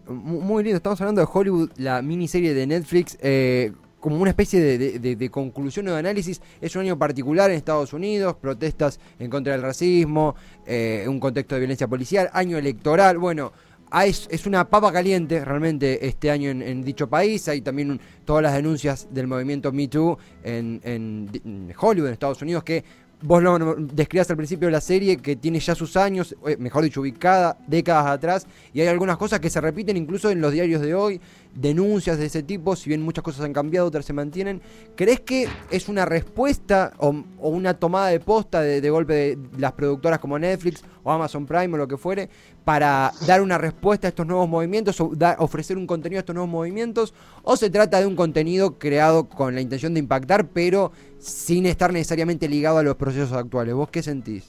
muy 0.08 0.62
lindo, 0.62 0.76
estamos 0.76 1.00
hablando 1.00 1.20
de 1.20 1.28
Hollywood, 1.30 1.70
la 1.76 2.02
miniserie 2.02 2.54
de 2.54 2.66
Netflix. 2.66 3.18
Eh, 3.20 3.72
como 4.00 4.20
una 4.20 4.30
especie 4.30 4.60
de, 4.60 5.30
conclusión 5.30 5.88
o 5.88 5.92
de 5.92 5.98
análisis. 5.98 6.40
Es 6.60 6.76
un 6.76 6.82
año 6.82 6.96
particular 6.96 7.50
en 7.50 7.56
Estados 7.56 7.92
Unidos, 7.92 8.36
protestas 8.36 9.00
en 9.18 9.28
contra 9.28 9.52
del 9.52 9.62
racismo, 9.62 10.36
eh, 10.64 11.06
un 11.08 11.18
contexto 11.18 11.56
de 11.56 11.62
violencia 11.62 11.88
policial, 11.88 12.30
año 12.32 12.56
electoral. 12.56 13.18
Bueno, 13.18 13.52
Ah, 13.90 14.04
es, 14.04 14.46
una 14.46 14.68
papa 14.68 14.92
caliente 14.92 15.44
realmente 15.44 16.08
este 16.08 16.30
año 16.30 16.50
en, 16.50 16.82
dicho 16.82 17.08
país. 17.08 17.46
Hay 17.48 17.60
también 17.60 18.00
todas 18.24 18.42
las 18.42 18.54
denuncias 18.54 19.08
del 19.12 19.28
movimiento 19.28 19.70
Me 19.70 19.86
Too 19.86 20.18
en, 20.42 21.30
Hollywood, 21.78 22.08
en 22.08 22.12
Estados 22.12 22.42
Unidos, 22.42 22.64
que 22.64 22.84
vos 23.26 23.42
lo 23.42 23.74
describías 23.74 24.30
al 24.30 24.36
principio 24.36 24.68
de 24.68 24.72
la 24.72 24.80
serie, 24.80 25.16
que 25.16 25.34
tiene 25.34 25.58
ya 25.58 25.74
sus 25.74 25.96
años, 25.96 26.36
eh, 26.46 26.56
mejor 26.58 26.84
dicho, 26.84 27.00
ubicada 27.00 27.58
décadas 27.66 28.06
atrás, 28.06 28.46
y 28.72 28.80
hay 28.80 28.86
algunas 28.86 29.16
cosas 29.16 29.40
que 29.40 29.50
se 29.50 29.60
repiten 29.60 29.96
incluso 29.96 30.30
en 30.30 30.40
los 30.40 30.52
diarios 30.52 30.80
de 30.80 30.94
hoy. 30.94 31.20
Denuncias 31.56 32.18
de 32.18 32.26
ese 32.26 32.42
tipo, 32.42 32.76
si 32.76 32.88
bien 32.88 33.02
muchas 33.02 33.24
cosas 33.24 33.44
han 33.44 33.52
cambiado, 33.52 33.86
otras 33.86 34.04
se 34.04 34.12
mantienen. 34.12 34.60
¿Crees 34.94 35.20
que 35.20 35.48
es 35.70 35.88
una 35.88 36.04
respuesta 36.04 36.92
o, 36.98 37.14
una 37.38 37.74
tomada 37.74 38.08
de 38.08 38.20
posta 38.20 38.60
de, 38.60 38.90
golpe 38.90 39.14
de 39.14 39.38
las 39.58 39.72
productoras 39.72 40.18
como 40.18 40.38
Netflix 40.38 40.84
o 41.02 41.10
Amazon 41.10 41.46
Prime 41.46 41.74
o 41.74 41.76
lo 41.76 41.88
que 41.88 41.96
fuere 41.96 42.28
para 42.64 43.12
dar 43.26 43.40
una 43.40 43.58
respuesta 43.58 44.06
a 44.06 44.10
estos 44.10 44.26
nuevos 44.26 44.48
movimientos 44.48 45.00
o 45.00 45.12
ofrecer 45.38 45.76
un 45.76 45.86
contenido 45.86 46.18
a 46.18 46.20
estos 46.20 46.34
nuevos 46.34 46.50
movimientos? 46.50 47.14
¿O 47.42 47.56
se 47.56 47.70
trata 47.70 48.00
de 48.00 48.06
un 48.06 48.16
contenido 48.16 48.78
creado 48.78 49.28
con 49.28 49.54
la 49.54 49.60
intención 49.60 49.94
de 49.94 50.00
impactar 50.00 50.48
pero 50.48 50.92
sin 51.18 51.66
estar 51.66 51.92
necesariamente 51.92 52.48
ligado 52.48 52.78
a 52.78 52.82
los 52.82 52.96
procesos 52.96 53.32
actuales? 53.32 53.74
¿Vos 53.74 53.88
qué 53.90 54.02
sentís? 54.02 54.44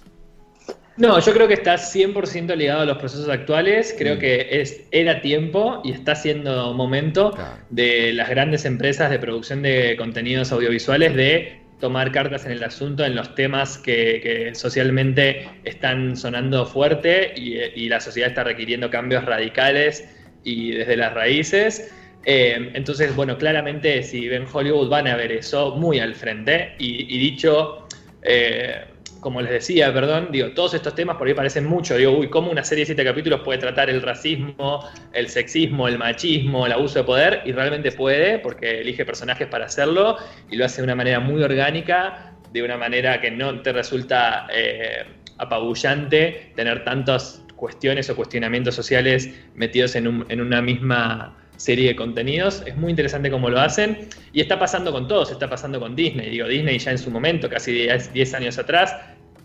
No, 0.97 1.19
yo 1.19 1.31
creo 1.31 1.47
que 1.47 1.53
está 1.53 1.75
100% 1.75 2.55
ligado 2.55 2.81
a 2.81 2.86
los 2.86 2.97
procesos 2.97 3.29
actuales. 3.29 3.95
Creo 3.97 4.15
mm. 4.15 4.19
que 4.19 4.47
es, 4.49 4.81
era 4.91 5.21
tiempo 5.21 5.81
y 5.83 5.91
está 5.91 6.15
siendo 6.15 6.73
momento 6.73 7.38
de 7.69 8.13
las 8.13 8.29
grandes 8.29 8.65
empresas 8.65 9.12
de 9.12 9.19
producción 9.19 9.62
de 9.62 9.95
contenidos 9.97 10.51
audiovisuales 10.51 11.15
de 11.15 11.62
tomar 11.79 12.12
cartas 12.12 12.45
en 12.47 12.53
el 12.53 12.63
asunto 12.63 13.05
en 13.05 13.15
los 13.15 13.36
temas 13.36 13.77
que, 13.77 14.51
socialmente 14.55 15.47
están 15.63 16.17
sonando 16.17 16.65
fuerte 16.65 17.33
y, 17.36 17.88
la 17.88 17.99
sociedad 17.99 18.29
está 18.29 18.43
requiriendo 18.43 18.89
cambios 18.89 19.23
radicales 19.23 20.10
y 20.43 20.71
desde 20.71 20.97
las 20.97 21.13
raíces. 21.13 21.93
Eh, 22.25 22.71
entonces, 22.73 23.15
bueno, 23.15 23.38
claramente 23.38 24.01
si 24.01 24.27
ven 24.27 24.45
Hollywood 24.51 24.89
van 24.89 25.07
a 25.07 25.15
ver 25.15 25.31
eso 25.31 25.75
muy 25.75 25.99
al 25.99 26.15
frente 26.15 26.73
y, 26.79 27.19
dicho... 27.19 27.88
Eh, 28.23 28.83
como 29.19 29.41
les 29.41 29.51
decía, 29.51 29.93
perdón, 29.93 30.30
digo, 30.32 30.51
todos 30.51 30.73
estos 30.73 30.95
temas 30.95 31.17
por 31.17 31.27
ahí 31.27 31.34
parecen 31.34 31.65
mucho. 31.65 31.95
Digo, 31.95 32.12
uy, 32.17 32.30
¿cómo 32.30 32.51
una 32.51 32.63
serie 32.63 32.84
de 32.84 32.88
siete 32.88 33.03
capítulos 33.03 33.41
puede 33.41 33.60
tratar 33.60 33.89
el 33.89 34.01
racismo, 34.01 34.88
el 35.13 35.30
sexismo, 35.30 35.88
el 35.88 35.97
machismo, 35.97 36.65
el 36.65 36.71
abuso 36.71 36.99
de 36.99 37.06
poder? 37.06 37.41
Y 37.45 37.51
realmente 37.51 37.91
puede, 37.91 38.39
porque 38.39 38.82
elige 38.82 39.06
personajes 39.06 39.47
para 39.47 39.65
hacerlo 39.65 40.17
y 40.49 40.56
lo 40.56 40.65
hace 40.65 40.82
de 40.82 40.86
una 40.86 40.95
manera 40.95 41.19
muy 41.19 41.43
orgánica, 41.43 42.34
de 42.51 42.63
una 42.63 42.77
manera 42.77 43.21
que 43.21 43.32
no 43.32 43.62
te 43.62 43.73
resulta 43.73 44.47
eh, 44.53 45.06
apabullante 45.38 46.51
tener 46.56 46.84
tantas 46.84 47.43
cuestiones 47.56 48.10
o 48.10 48.15
cuestionamientos 48.15 48.75
sociales 48.75 49.30
metidos 49.56 49.95
en, 49.95 50.25
en 50.30 50.41
una 50.41 50.62
misma 50.62 51.37
serie 51.58 51.89
de 51.89 51.96
contenidos. 51.96 52.63
Es 52.65 52.78
muy 52.78 52.91
interesante 52.91 53.30
cómo 53.30 53.50
lo 53.50 53.60
hacen. 53.60 54.08
Y 54.32 54.41
está 54.41 54.58
pasando 54.58 54.91
con 54.91 55.08
todos, 55.08 55.32
está 55.32 55.50
pasando 55.50 55.80
con 55.80 55.96
Disney. 55.96 56.30
Digo, 56.30 56.48
Disney 56.48 56.80
ya 56.80 56.91
en 56.91 56.98
su 56.98 57.12
momento, 57.12 57.50
casi 57.50 57.88
10 58.13 58.34
años 58.34 58.58
atrás, 58.58 58.96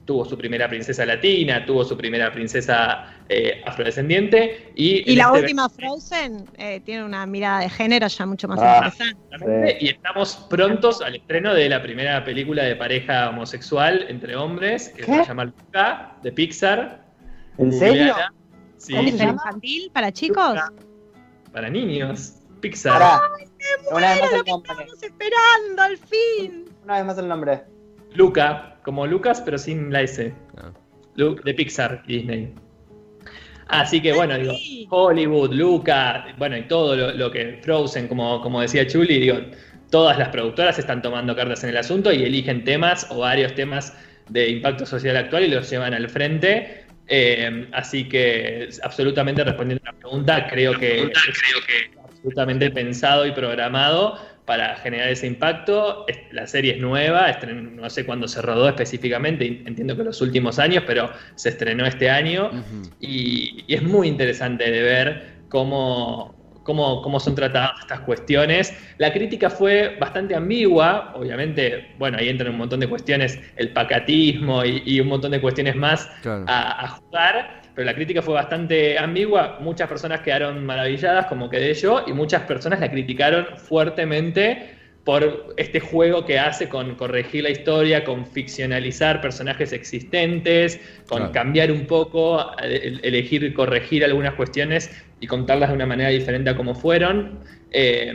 tuvo 0.04 0.24
su 0.24 0.36
primera 0.36 0.68
princesa 0.68 1.06
latina, 1.06 1.64
tuvo 1.64 1.84
su 1.84 1.96
primera 1.96 2.32
princesa 2.32 3.14
eh, 3.28 3.62
afrodescendiente. 3.64 4.72
Y, 4.74 5.10
y 5.10 5.16
la 5.16 5.24
este 5.26 5.40
última 5.40 5.68
Frozen 5.68 6.44
eh, 6.56 6.80
tiene 6.84 7.04
una 7.04 7.24
mirada 7.26 7.60
de 7.60 7.70
género 7.70 8.06
ya 8.06 8.26
mucho 8.26 8.48
más 8.48 8.58
ah, 8.60 8.92
interesante. 8.92 9.78
Y 9.80 9.88
estamos 9.88 10.36
prontos 10.50 11.02
al 11.02 11.16
estreno 11.16 11.54
de 11.54 11.68
la 11.68 11.82
primera 11.82 12.24
película 12.24 12.64
de 12.64 12.76
pareja 12.76 13.30
homosexual 13.30 14.06
entre 14.08 14.36
hombres, 14.36 14.88
que 14.90 15.04
se 15.04 15.24
llama 15.24 15.44
Luca, 15.44 16.16
de 16.22 16.32
Pixar. 16.32 17.04
¿En 17.58 17.72
serio? 17.72 18.14
Sí. 18.78 18.94
infantil 18.94 19.90
para 19.92 20.10
chicos? 20.10 20.58
Para 21.52 21.68
niños. 21.68 22.34
Pixar. 22.60 23.02
Ay, 23.02 23.46
Una 23.90 24.10
vez 24.12 24.20
más 24.20 24.32
el 24.32 24.44
nombre. 24.46 24.72
Estamos 24.72 25.02
esperando 25.02 25.82
al 25.82 25.96
fin. 25.98 26.64
Una 26.84 26.96
vez 26.96 27.04
más 27.06 27.18
el 27.18 27.28
nombre. 27.28 27.62
Luca, 28.14 28.76
como 28.84 29.06
Lucas, 29.06 29.40
pero 29.44 29.58
sin 29.58 29.92
la 29.92 30.02
S. 30.02 30.32
Ah. 30.56 30.70
de 31.16 31.54
Pixar, 31.54 32.02
Disney. 32.06 32.54
Así 33.68 34.02
que 34.02 34.12
bueno, 34.12 34.36
digo, 34.36 34.52
Hollywood, 34.90 35.52
Luca, 35.52 36.26
bueno, 36.36 36.58
y 36.58 36.62
todo 36.68 36.94
lo, 37.12 37.30
que 37.30 37.58
Frozen, 37.62 38.06
como, 38.06 38.42
como 38.42 38.60
decía 38.60 38.86
Chuli, 38.86 39.18
digo, 39.18 39.38
todas 39.90 40.18
las 40.18 40.28
productoras 40.28 40.78
están 40.78 41.00
tomando 41.00 41.34
cartas 41.34 41.64
en 41.64 41.70
el 41.70 41.78
asunto 41.78 42.12
y 42.12 42.22
eligen 42.22 42.64
temas 42.64 43.06
o 43.10 43.20
varios 43.20 43.54
temas 43.54 43.96
de 44.28 44.50
impacto 44.50 44.84
social 44.84 45.16
actual 45.16 45.44
y 45.44 45.48
los 45.48 45.70
llevan 45.70 45.94
al 45.94 46.08
frente 46.10 46.81
eh, 47.08 47.68
así 47.72 48.08
que 48.08 48.68
absolutamente 48.82 49.44
respondiendo 49.44 49.82
a 49.86 49.92
la 49.92 49.98
pregunta, 49.98 50.46
creo 50.48 50.72
que, 50.72 51.10
creo 51.10 51.12
que 51.66 51.98
absolutamente 52.22 52.70
pensado 52.70 53.26
y 53.26 53.32
programado 53.32 54.18
para 54.44 54.76
generar 54.76 55.08
ese 55.08 55.26
impacto. 55.26 56.06
La 56.32 56.46
serie 56.46 56.74
es 56.74 56.80
nueva, 56.80 57.38
no 57.52 57.88
sé 57.90 58.04
cuándo 58.04 58.28
se 58.28 58.42
rodó 58.42 58.68
específicamente, 58.68 59.62
entiendo 59.66 59.96
que 59.96 60.04
los 60.04 60.20
últimos 60.20 60.58
años, 60.58 60.84
pero 60.86 61.10
se 61.34 61.50
estrenó 61.50 61.86
este 61.86 62.10
año 62.10 62.50
y, 63.00 63.64
es 63.68 63.82
muy 63.82 64.08
interesante 64.08 64.70
de 64.70 64.82
ver 64.82 65.32
cómo, 65.48 66.34
cómo, 66.62 67.02
cómo, 67.02 67.20
son 67.20 67.34
tratadas 67.34 67.72
estas 67.80 68.00
cuestiones. 68.00 68.74
La 68.98 69.12
crítica 69.12 69.50
fue 69.50 69.96
bastante 70.00 70.34
ambigua, 70.34 71.12
obviamente, 71.14 71.94
bueno, 71.98 72.18
ahí 72.18 72.28
entran 72.28 72.52
un 72.52 72.58
montón 72.58 72.80
de 72.80 72.88
cuestiones, 72.88 73.38
el 73.56 73.72
pacatismo 73.72 74.64
y, 74.64 75.00
un 75.00 75.08
montón 75.08 75.32
de 75.32 75.40
cuestiones 75.40 75.76
más 75.76 76.08
a, 76.24 76.88
jugar, 76.88 77.62
pero 77.74 77.86
la 77.86 77.94
crítica 77.94 78.22
fue 78.22 78.34
bastante 78.34 78.98
ambigua, 78.98 79.58
muchas 79.60 79.88
personas 79.88 80.20
quedaron 80.20 80.64
maravilladas, 80.64 81.26
como 81.26 81.48
quedé 81.48 81.74
yo, 81.74 82.04
y 82.06 82.12
muchas 82.12 82.42
personas 82.42 82.80
la 82.80 82.90
criticaron 82.90 83.46
fuertemente 83.56 84.81
por 85.04 85.54
este 85.56 85.80
juego 85.80 86.24
que 86.24 86.38
hace 86.38 86.68
con 86.68 86.94
corregir 86.94 87.42
la 87.42 87.50
historia, 87.50 88.04
con 88.04 88.24
ficcionalizar 88.24 89.20
personajes 89.20 89.72
existentes, 89.72 90.80
con 91.08 91.32
cambiar 91.32 91.72
un 91.72 91.86
poco, 91.86 92.52
elegir 92.60 93.52
corregir 93.52 94.04
algunas 94.04 94.34
cuestiones 94.34 94.90
y 95.18 95.26
contarlas 95.26 95.70
de 95.70 95.74
una 95.76 95.86
manera 95.86 96.10
diferente 96.10 96.50
a 96.50 96.56
como 96.56 96.74
fueron, 96.74 97.40
eh, 97.72 98.12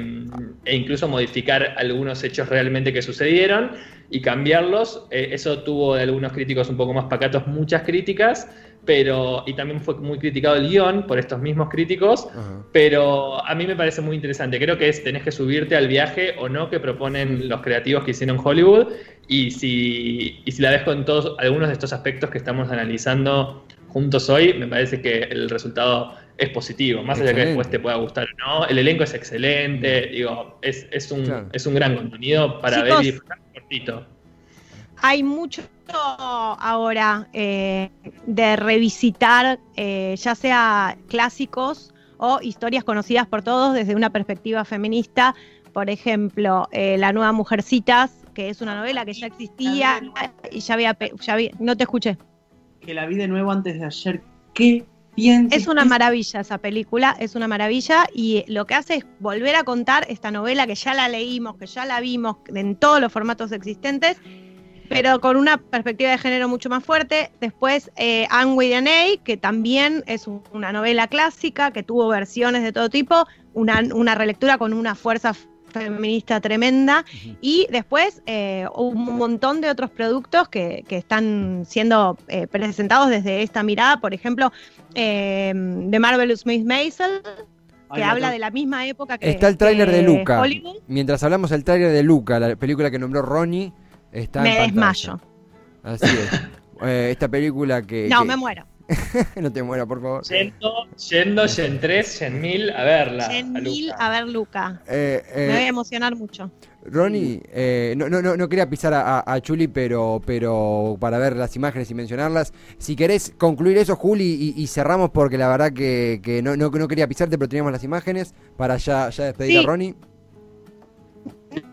e 0.63 0.75
incluso 0.75 1.07
modificar 1.09 1.75
algunos 1.77 2.23
hechos 2.23 2.47
realmente 2.47 2.93
que 2.93 3.01
sucedieron 3.01 3.71
y 4.09 4.21
cambiarlos. 4.21 5.05
Eh, 5.11 5.29
eso 5.31 5.59
tuvo 5.59 5.95
de 5.95 6.03
algunos 6.03 6.31
críticos 6.31 6.69
un 6.69 6.77
poco 6.77 6.93
más 6.93 7.05
pacatos 7.05 7.47
muchas 7.47 7.83
críticas, 7.83 8.49
pero 8.85 9.43
y 9.45 9.53
también 9.53 9.81
fue 9.81 9.95
muy 9.95 10.17
criticado 10.17 10.55
el 10.55 10.69
guion 10.69 11.05
por 11.05 11.19
estos 11.19 11.39
mismos 11.39 11.69
críticos, 11.69 12.27
pero 12.71 13.45
a 13.45 13.53
mí 13.53 13.67
me 13.67 13.75
parece 13.75 14.01
muy 14.01 14.15
interesante. 14.15 14.57
Creo 14.59 14.77
que 14.77 14.87
es 14.87 15.03
tenés 15.03 15.23
que 15.23 15.31
subirte 15.31 15.75
al 15.75 15.87
viaje 15.87 16.35
o 16.39 16.47
no 16.47 16.69
que 16.69 16.79
proponen 16.79 17.49
los 17.49 17.61
creativos 17.61 18.05
que 18.05 18.11
hicieron 18.11 18.39
Hollywood 18.41 18.87
y 19.27 19.51
si, 19.51 20.41
y 20.45 20.51
si 20.51 20.61
la 20.61 20.71
ves 20.71 20.83
con 20.83 21.03
todos 21.03 21.35
algunos 21.39 21.67
de 21.67 21.73
estos 21.73 21.91
aspectos 21.91 22.29
que 22.29 22.37
estamos 22.37 22.71
analizando 22.71 23.65
juntos 23.89 24.29
hoy, 24.29 24.53
me 24.53 24.67
parece 24.67 25.01
que 25.01 25.23
el 25.23 25.49
resultado 25.49 26.13
es 26.37 26.49
positivo, 26.49 27.03
más 27.03 27.19
allá 27.19 27.29
de 27.29 27.35
que 27.35 27.45
después 27.47 27.69
te 27.69 27.79
pueda 27.79 27.95
gustar 27.97 28.25
o 28.25 28.37
no. 28.59 28.67
El 28.67 28.77
elenco 28.77 29.03
es 29.03 29.13
excelente, 29.13 30.07
digo, 30.11 30.59
es, 30.61 30.87
es, 30.91 31.11
un, 31.11 31.49
es 31.51 31.65
un 31.65 31.73
gran 31.73 31.95
contenido 31.95 32.61
para 32.61 32.83
ver 32.83 32.93
y 33.01 33.05
disfrutar 33.05 33.39
cortito. 33.67 34.05
Hay 35.01 35.23
mucho 35.23 35.61
ahora 35.93 37.27
eh, 37.33 37.89
de 38.25 38.55
revisitar, 38.55 39.59
eh, 39.75 40.15
ya 40.17 40.35
sea 40.35 40.97
clásicos 41.07 41.93
o 42.17 42.39
historias 42.41 42.83
conocidas 42.83 43.27
por 43.27 43.43
todos 43.43 43.73
desde 43.73 43.95
una 43.95 44.09
perspectiva 44.09 44.65
feminista. 44.65 45.35
Por 45.71 45.89
ejemplo, 45.89 46.67
eh, 46.71 46.97
La 46.97 47.13
Nueva 47.13 47.31
Mujercitas, 47.31 48.11
que 48.33 48.49
es 48.49 48.61
una 48.61 48.75
novela 48.75 49.05
que 49.05 49.13
ya 49.13 49.27
existía 49.27 50.01
y 50.51 50.59
ya 50.59 50.73
había, 50.73 50.97
ya 51.21 51.33
había. 51.33 51.51
No 51.59 51.77
te 51.77 51.83
escuché. 51.83 52.17
Que 52.81 52.93
la 52.93 53.05
vi 53.05 53.15
de 53.15 53.27
nuevo 53.27 53.51
antes 53.51 53.79
de 53.79 53.85
ayer. 53.85 54.21
¿Qué 54.53 54.85
es 55.17 55.67
una 55.67 55.83
maravilla 55.83 56.41
esa 56.41 56.59
película, 56.59 57.15
es 57.19 57.33
una 57.35 57.47
maravilla 57.47 58.07
y 58.13 58.45
lo 58.47 58.67
que 58.67 58.75
hace 58.75 58.95
es 58.95 59.05
volver 59.19 59.55
a 59.55 59.63
contar 59.63 60.05
esta 60.09 60.29
novela 60.29 60.67
que 60.67 60.75
ya 60.75 60.93
la 60.93 61.09
leímos, 61.09 61.57
que 61.57 61.65
ya 61.65 61.85
la 61.85 61.99
vimos 61.99 62.37
en 62.53 62.75
todos 62.75 63.01
los 63.01 63.11
formatos 63.11 63.51
existentes, 63.51 64.17
pero 64.89 65.19
con 65.19 65.35
una 65.35 65.57
perspectiva 65.57 66.11
de 66.11 66.19
género 66.19 66.47
mucho 66.47 66.69
más 66.69 66.83
fuerte. 66.83 67.31
Después, 67.41 67.91
eh, 67.97 68.27
Anne 68.29 68.53
with 68.53 69.19
que 69.23 69.37
también 69.37 70.03
es 70.05 70.27
una 70.27 70.71
novela 70.71 71.07
clásica, 71.07 71.71
que 71.71 71.81
tuvo 71.81 72.07
versiones 72.09 72.61
de 72.61 72.71
todo 72.71 72.89
tipo, 72.89 73.25
una, 73.53 73.81
una 73.93 74.13
relectura 74.13 74.59
con 74.59 74.71
una 74.71 74.93
fuerza 74.93 75.33
feminista 75.79 76.39
tremenda. 76.41 77.05
Y 77.41 77.67
después 77.71 78.21
eh, 78.25 78.65
un 78.75 79.17
montón 79.17 79.61
de 79.61 79.69
otros 79.69 79.89
productos 79.89 80.49
que, 80.49 80.85
están 80.89 81.63
siendo 81.67 82.17
eh, 82.27 82.47
presentados 82.47 83.09
desde 83.09 83.43
esta 83.43 83.63
mirada. 83.63 83.99
Por 83.99 84.13
ejemplo, 84.13 84.51
eh, 84.95 85.53
The 85.89 85.99
Marvelous 85.99 86.45
Miss 86.45 86.63
Maisel, 86.65 87.21
que 87.93 88.03
habla 88.03 88.31
de 88.31 88.39
la 88.39 88.51
misma 88.51 88.85
época 88.87 89.17
que. 89.17 89.29
Está 89.29 89.47
el 89.47 89.57
tráiler 89.57 89.91
de 89.91 90.01
Luca. 90.01 90.43
Mientras 90.87 91.23
hablamos 91.23 91.51
el 91.51 91.63
tráiler 91.63 91.91
de 91.91 92.03
Luca, 92.03 92.39
la 92.39 92.55
película 92.55 92.91
que 92.91 92.99
nombró 92.99 93.21
Ronnie, 93.21 93.73
está 94.11 94.41
Me 94.41 94.59
desmayo. 94.59 95.19
Así 95.83 96.05
es. 96.05 96.41
esta 97.11 97.27
película 97.27 97.81
que. 97.81 98.07
No, 98.09 98.25
me 98.25 98.35
muero. 98.35 98.65
no 99.35 99.51
te 99.51 99.63
mueras, 99.63 99.87
por 99.87 100.01
favor. 100.01 100.23
Yendo, 100.23 100.87
yendo 101.09 101.47
Gen 101.47 101.79
3, 101.79 102.19
Gen 102.19 102.41
1000 102.41 102.69
a 102.71 102.83
verla. 102.83 103.29
Gen 103.29 103.53
1000 103.53 103.91
a, 103.97 104.09
ver 104.09 104.27
Luca. 104.27 104.81
Eh, 104.87 105.23
me 105.35 105.45
voy 105.47 105.55
a 105.55 105.61
eh, 105.61 105.67
emocionar 105.67 106.15
mucho. 106.15 106.51
Ronnie, 106.89 107.41
eh, 107.51 107.95
no, 107.97 108.09
no, 108.09 108.21
no, 108.21 108.49
quería 108.49 108.69
pisar 108.69 108.93
a, 108.93 109.41
Chuli, 109.41 109.67
pero, 109.67 110.21
pero 110.25 110.95
para 110.99 111.17
ver 111.17 111.35
las 111.35 111.55
imágenes 111.55 111.91
y 111.91 111.93
mencionarlas. 111.93 112.53
Si 112.77 112.95
querés 112.95 113.33
concluir 113.37 113.77
eso, 113.77 113.95
Juli, 113.97 114.53
y, 114.55 114.67
cerramos 114.67 115.09
porque 115.09 115.37
la 115.37 115.49
verdad 115.49 115.73
que, 115.73 116.41
no, 116.43 116.55
no, 116.55 116.87
quería 116.87 117.07
pisarte, 117.07 117.37
pero 117.37 117.49
teníamos 117.49 117.73
las 117.73 117.83
imágenes 117.83 118.33
para 118.55 118.77
ya, 118.77 119.09
ya 119.09 119.25
despedir 119.25 119.59
a 119.59 119.63
Ronnie. 119.63 119.95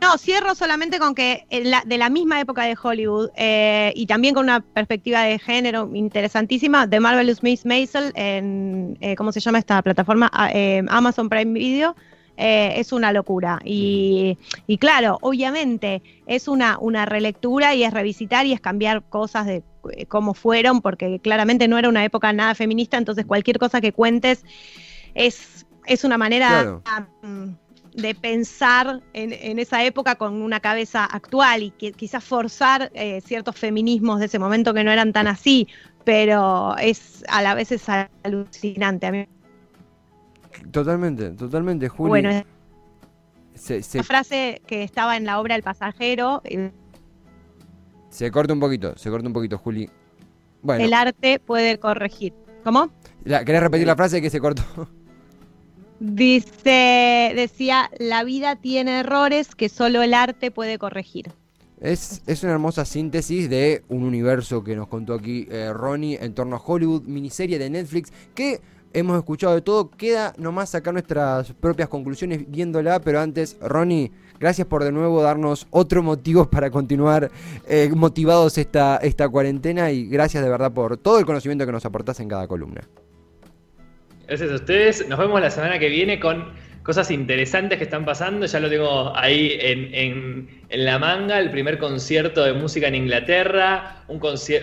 No, 0.00 0.18
cierro 0.18 0.54
solamente 0.54 0.98
con 0.98 1.14
que 1.14 1.46
de 1.50 1.98
la 1.98 2.10
misma 2.10 2.40
época 2.40 2.64
de 2.64 2.76
Hollywood 2.80 3.30
eh, 3.36 3.92
y 3.94 4.06
también 4.06 4.34
con 4.34 4.44
una 4.44 4.60
perspectiva 4.60 5.22
de 5.22 5.38
género 5.38 5.90
interesantísima, 5.94 6.88
The 6.88 7.00
Marvelous 7.00 7.42
Miss 7.42 7.64
Maisel 7.64 8.12
en, 8.14 8.96
eh, 9.00 9.16
¿cómo 9.16 9.32
se 9.32 9.40
llama 9.40 9.58
esta 9.58 9.80
plataforma? 9.82 10.30
Ah, 10.32 10.50
eh, 10.52 10.82
Amazon 10.88 11.28
Prime 11.28 11.52
Video. 11.52 11.96
es 12.36 12.92
una 12.92 13.12
locura. 13.12 13.60
Y, 13.64 14.36
claro, 14.80 15.18
obviamente 15.22 16.02
es 16.26 16.48
una, 16.48 16.78
una 16.80 17.06
relectura 17.06 17.74
y 17.74 17.84
es 17.84 17.92
revisitar 17.92 18.44
y 18.44 18.52
es 18.52 18.60
cambiar 18.60 19.04
cosas 19.04 19.46
de 19.46 19.62
cómo 20.08 20.34
fueron, 20.34 20.80
porque 20.80 21.20
claramente 21.20 21.68
no 21.68 21.78
era 21.78 21.88
una 21.88 22.04
época 22.04 22.32
nada 22.32 22.54
feminista, 22.54 22.96
entonces 22.96 23.24
cualquier 23.24 23.58
cosa 23.58 23.80
que 23.80 23.92
cuentes 23.92 24.44
es, 25.14 25.64
es 25.86 26.02
una 26.02 26.18
manera 26.18 26.80
de 27.94 28.14
pensar 28.14 29.02
en, 29.12 29.58
esa 29.58 29.84
época 29.84 30.16
con 30.16 30.42
una 30.42 30.60
cabeza 30.60 31.04
actual 31.04 31.62
y 31.62 31.70
que 31.70 31.92
quizás 31.92 32.24
forzar 32.24 32.90
eh, 32.94 33.20
ciertos 33.24 33.56
feminismos 33.56 34.18
de 34.18 34.26
ese 34.26 34.38
momento 34.38 34.74
que 34.74 34.82
no 34.82 34.90
eran 34.90 35.12
tan 35.12 35.28
así, 35.28 35.68
pero 36.04 36.76
es 36.76 37.24
a 37.28 37.40
la 37.40 37.54
vez 37.54 37.70
es 37.72 37.86
alucinante. 38.24 39.06
A 39.06 39.12
mí. 39.12 39.28
Totalmente, 40.72 41.30
totalmente, 41.30 41.88
Juli. 41.88 42.08
Bueno, 42.08 42.30
la 42.30 44.02
frase 44.02 44.60
que 44.66 44.82
estaba 44.82 45.16
en 45.16 45.24
la 45.24 45.40
obra 45.40 45.54
El 45.54 45.62
pasajero. 45.62 46.42
Eh, 46.44 46.72
se 48.10 48.30
corta 48.30 48.52
un 48.52 48.60
poquito, 48.60 48.96
se 48.96 49.08
corta 49.10 49.28
un 49.28 49.32
poquito, 49.32 49.56
Juli. 49.58 49.88
Bueno. 50.62 50.84
El 50.84 50.94
arte 50.94 51.38
puede 51.38 51.78
corregir. 51.78 52.32
¿Cómo? 52.64 52.90
¿Querés 53.24 53.60
repetir 53.60 53.86
la 53.86 53.96
frase 53.96 54.20
que 54.20 54.30
se 54.30 54.40
cortó? 54.40 54.64
Dice, 56.00 57.32
decía, 57.34 57.90
la 57.98 58.24
vida 58.24 58.56
tiene 58.56 59.00
errores 59.00 59.54
que 59.54 59.68
solo 59.68 60.02
el 60.02 60.12
arte 60.12 60.50
puede 60.50 60.78
corregir. 60.78 61.32
Es, 61.80 62.22
una 62.42 62.52
hermosa 62.52 62.84
síntesis 62.84 63.50
de 63.50 63.84
un 63.88 64.04
universo 64.04 64.64
que 64.64 64.74
nos 64.74 64.88
contó 64.88 65.14
aquí 65.14 65.46
eh, 65.50 65.70
Ronnie 65.72 66.18
en 66.20 66.34
torno 66.34 66.56
a 66.56 66.62
Hollywood, 66.64 67.02
miniserie 67.02 67.58
de 67.58 67.68
Netflix, 67.68 68.12
que 68.34 68.60
hemos 68.92 69.18
escuchado 69.18 69.54
de 69.54 69.60
todo. 69.60 69.90
Queda 69.90 70.32
nomás 70.38 70.70
sacar 70.70 70.94
nuestras 70.94 71.52
propias 71.52 71.88
conclusiones 71.88 72.50
viéndola, 72.50 73.00
pero 73.00 73.20
antes, 73.20 73.56
Ronnie, 73.60 74.12
gracias 74.40 74.66
por 74.66 74.82
de 74.82 74.92
nuevo 74.92 75.20
darnos 75.20 75.66
otro 75.70 76.02
motivo 76.02 76.48
para 76.48 76.70
continuar 76.70 77.30
eh, 77.68 77.90
motivados 77.94 78.56
esta, 78.56 78.96
esta 78.96 79.28
cuarentena 79.28 79.90
y 79.90 80.06
gracias 80.06 80.42
de 80.42 80.48
verdad 80.48 80.72
por 80.72 80.96
todo 80.96 81.18
el 81.18 81.26
conocimiento 81.26 81.66
que 81.66 81.72
nos 81.72 81.84
aportás 81.84 82.18
en 82.20 82.28
cada 82.28 82.48
columna. 82.48 82.88
Gracias 84.26 84.50
a 84.50 84.54
ustedes. 84.54 85.08
Nos 85.08 85.18
vemos 85.18 85.40
la 85.40 85.50
semana 85.50 85.78
que 85.78 85.88
viene 85.88 86.18
con 86.18 86.52
cosas 86.82 87.10
interesantes 87.10 87.78
que 87.78 87.84
están 87.84 88.04
pasando. 88.04 88.46
Ya 88.46 88.60
lo 88.60 88.68
tengo 88.68 89.16
ahí 89.16 89.58
en, 89.60 90.48
la 90.70 90.98
manga, 90.98 91.38
el 91.38 91.50
primer 91.50 91.78
concierto 91.78 92.44
de 92.44 92.52
música 92.52 92.88
en 92.88 92.94
Inglaterra, 92.94 94.02
un, 94.08 94.20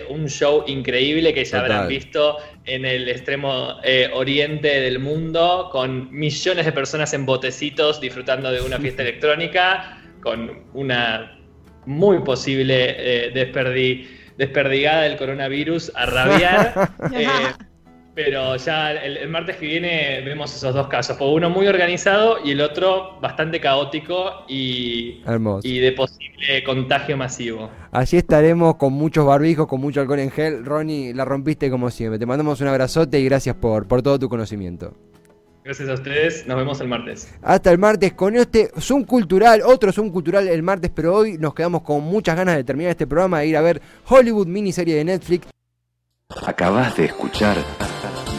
un 0.08 0.28
show 0.28 0.64
increíble 0.66 1.34
que 1.34 1.44
ya 1.44 1.60
habrán 1.60 1.88
visto 1.88 2.38
en 2.64 2.84
el 2.84 3.08
extremo 3.08 3.76
eh, 3.82 4.08
oriente 4.12 4.68
del 4.68 4.98
mundo, 4.98 5.68
con 5.72 6.12
millones 6.12 6.64
de 6.64 6.72
personas 6.72 7.12
en 7.12 7.26
botecitos 7.26 8.00
disfrutando 8.00 8.50
de 8.50 8.60
una 8.60 8.78
fiesta 8.78 9.02
electrónica, 9.06 9.98
con 10.22 10.64
una 10.74 11.38
muy 11.86 12.20
posible 12.20 12.94
eh, 12.98 13.52
desperdigada 14.36 15.02
del 15.02 15.16
coronavirus 15.16 15.92
a 15.94 16.06
rabiar. 16.06 16.90
Eh, 17.14 17.26
pero 18.14 18.56
ya 18.56 18.92
el, 18.92 19.28
martes 19.28 19.56
que 19.56 19.66
viene 19.66 20.20
vemos 20.24 20.54
esos 20.54 20.74
dos 20.74 20.88
casos, 20.88 21.16
uno 21.20 21.48
muy 21.48 21.66
organizado 21.66 22.38
y 22.44 22.50
el 22.50 22.60
otro 22.60 23.18
bastante 23.20 23.60
caótico 23.60 24.44
y, 24.48 25.22
y 25.62 25.78
de 25.78 25.92
posible 25.92 26.62
contagio 26.64 27.16
masivo. 27.16 27.70
Allí 27.90 28.18
estaremos 28.18 28.76
con 28.76 28.92
muchos 28.92 29.24
barbijos, 29.24 29.66
con 29.66 29.80
mucho 29.80 30.00
alcohol 30.00 30.18
en 30.18 30.30
gel. 30.30 30.64
Ronnie, 30.64 31.14
la 31.14 31.24
rompiste 31.24 31.70
como 31.70 31.90
siempre. 31.90 32.18
Te 32.18 32.26
mandamos 32.26 32.60
un 32.60 32.68
abrazote 32.68 33.18
y 33.18 33.24
gracias 33.24 33.56
por, 33.56 33.88
por 33.88 34.02
todo 34.02 34.18
tu 34.18 34.28
conocimiento. 34.28 34.94
Gracias 35.64 35.88
a 35.88 35.94
ustedes, 35.94 36.46
nos 36.46 36.56
vemos 36.56 36.80
el 36.80 36.88
martes. 36.88 37.32
Hasta 37.40 37.70
el 37.70 37.78
martes 37.78 38.14
con 38.14 38.34
este 38.34 38.70
Zoom 38.80 39.04
Cultural, 39.04 39.62
otro 39.64 39.92
Zoom 39.92 40.10
Cultural 40.10 40.48
el 40.48 40.62
martes, 40.62 40.90
pero 40.92 41.14
hoy 41.14 41.38
nos 41.38 41.54
quedamos 41.54 41.82
con 41.82 42.02
muchas 42.02 42.36
ganas 42.36 42.56
de 42.56 42.64
terminar 42.64 42.90
este 42.90 43.06
programa 43.06 43.44
e 43.44 43.46
ir 43.46 43.56
a 43.56 43.60
ver 43.60 43.80
Hollywood 44.08 44.48
miniserie 44.48 44.96
de 44.96 45.04
Netflix. 45.04 45.46
Acabas 46.44 46.96
de 46.96 47.04
escuchar 47.04 47.58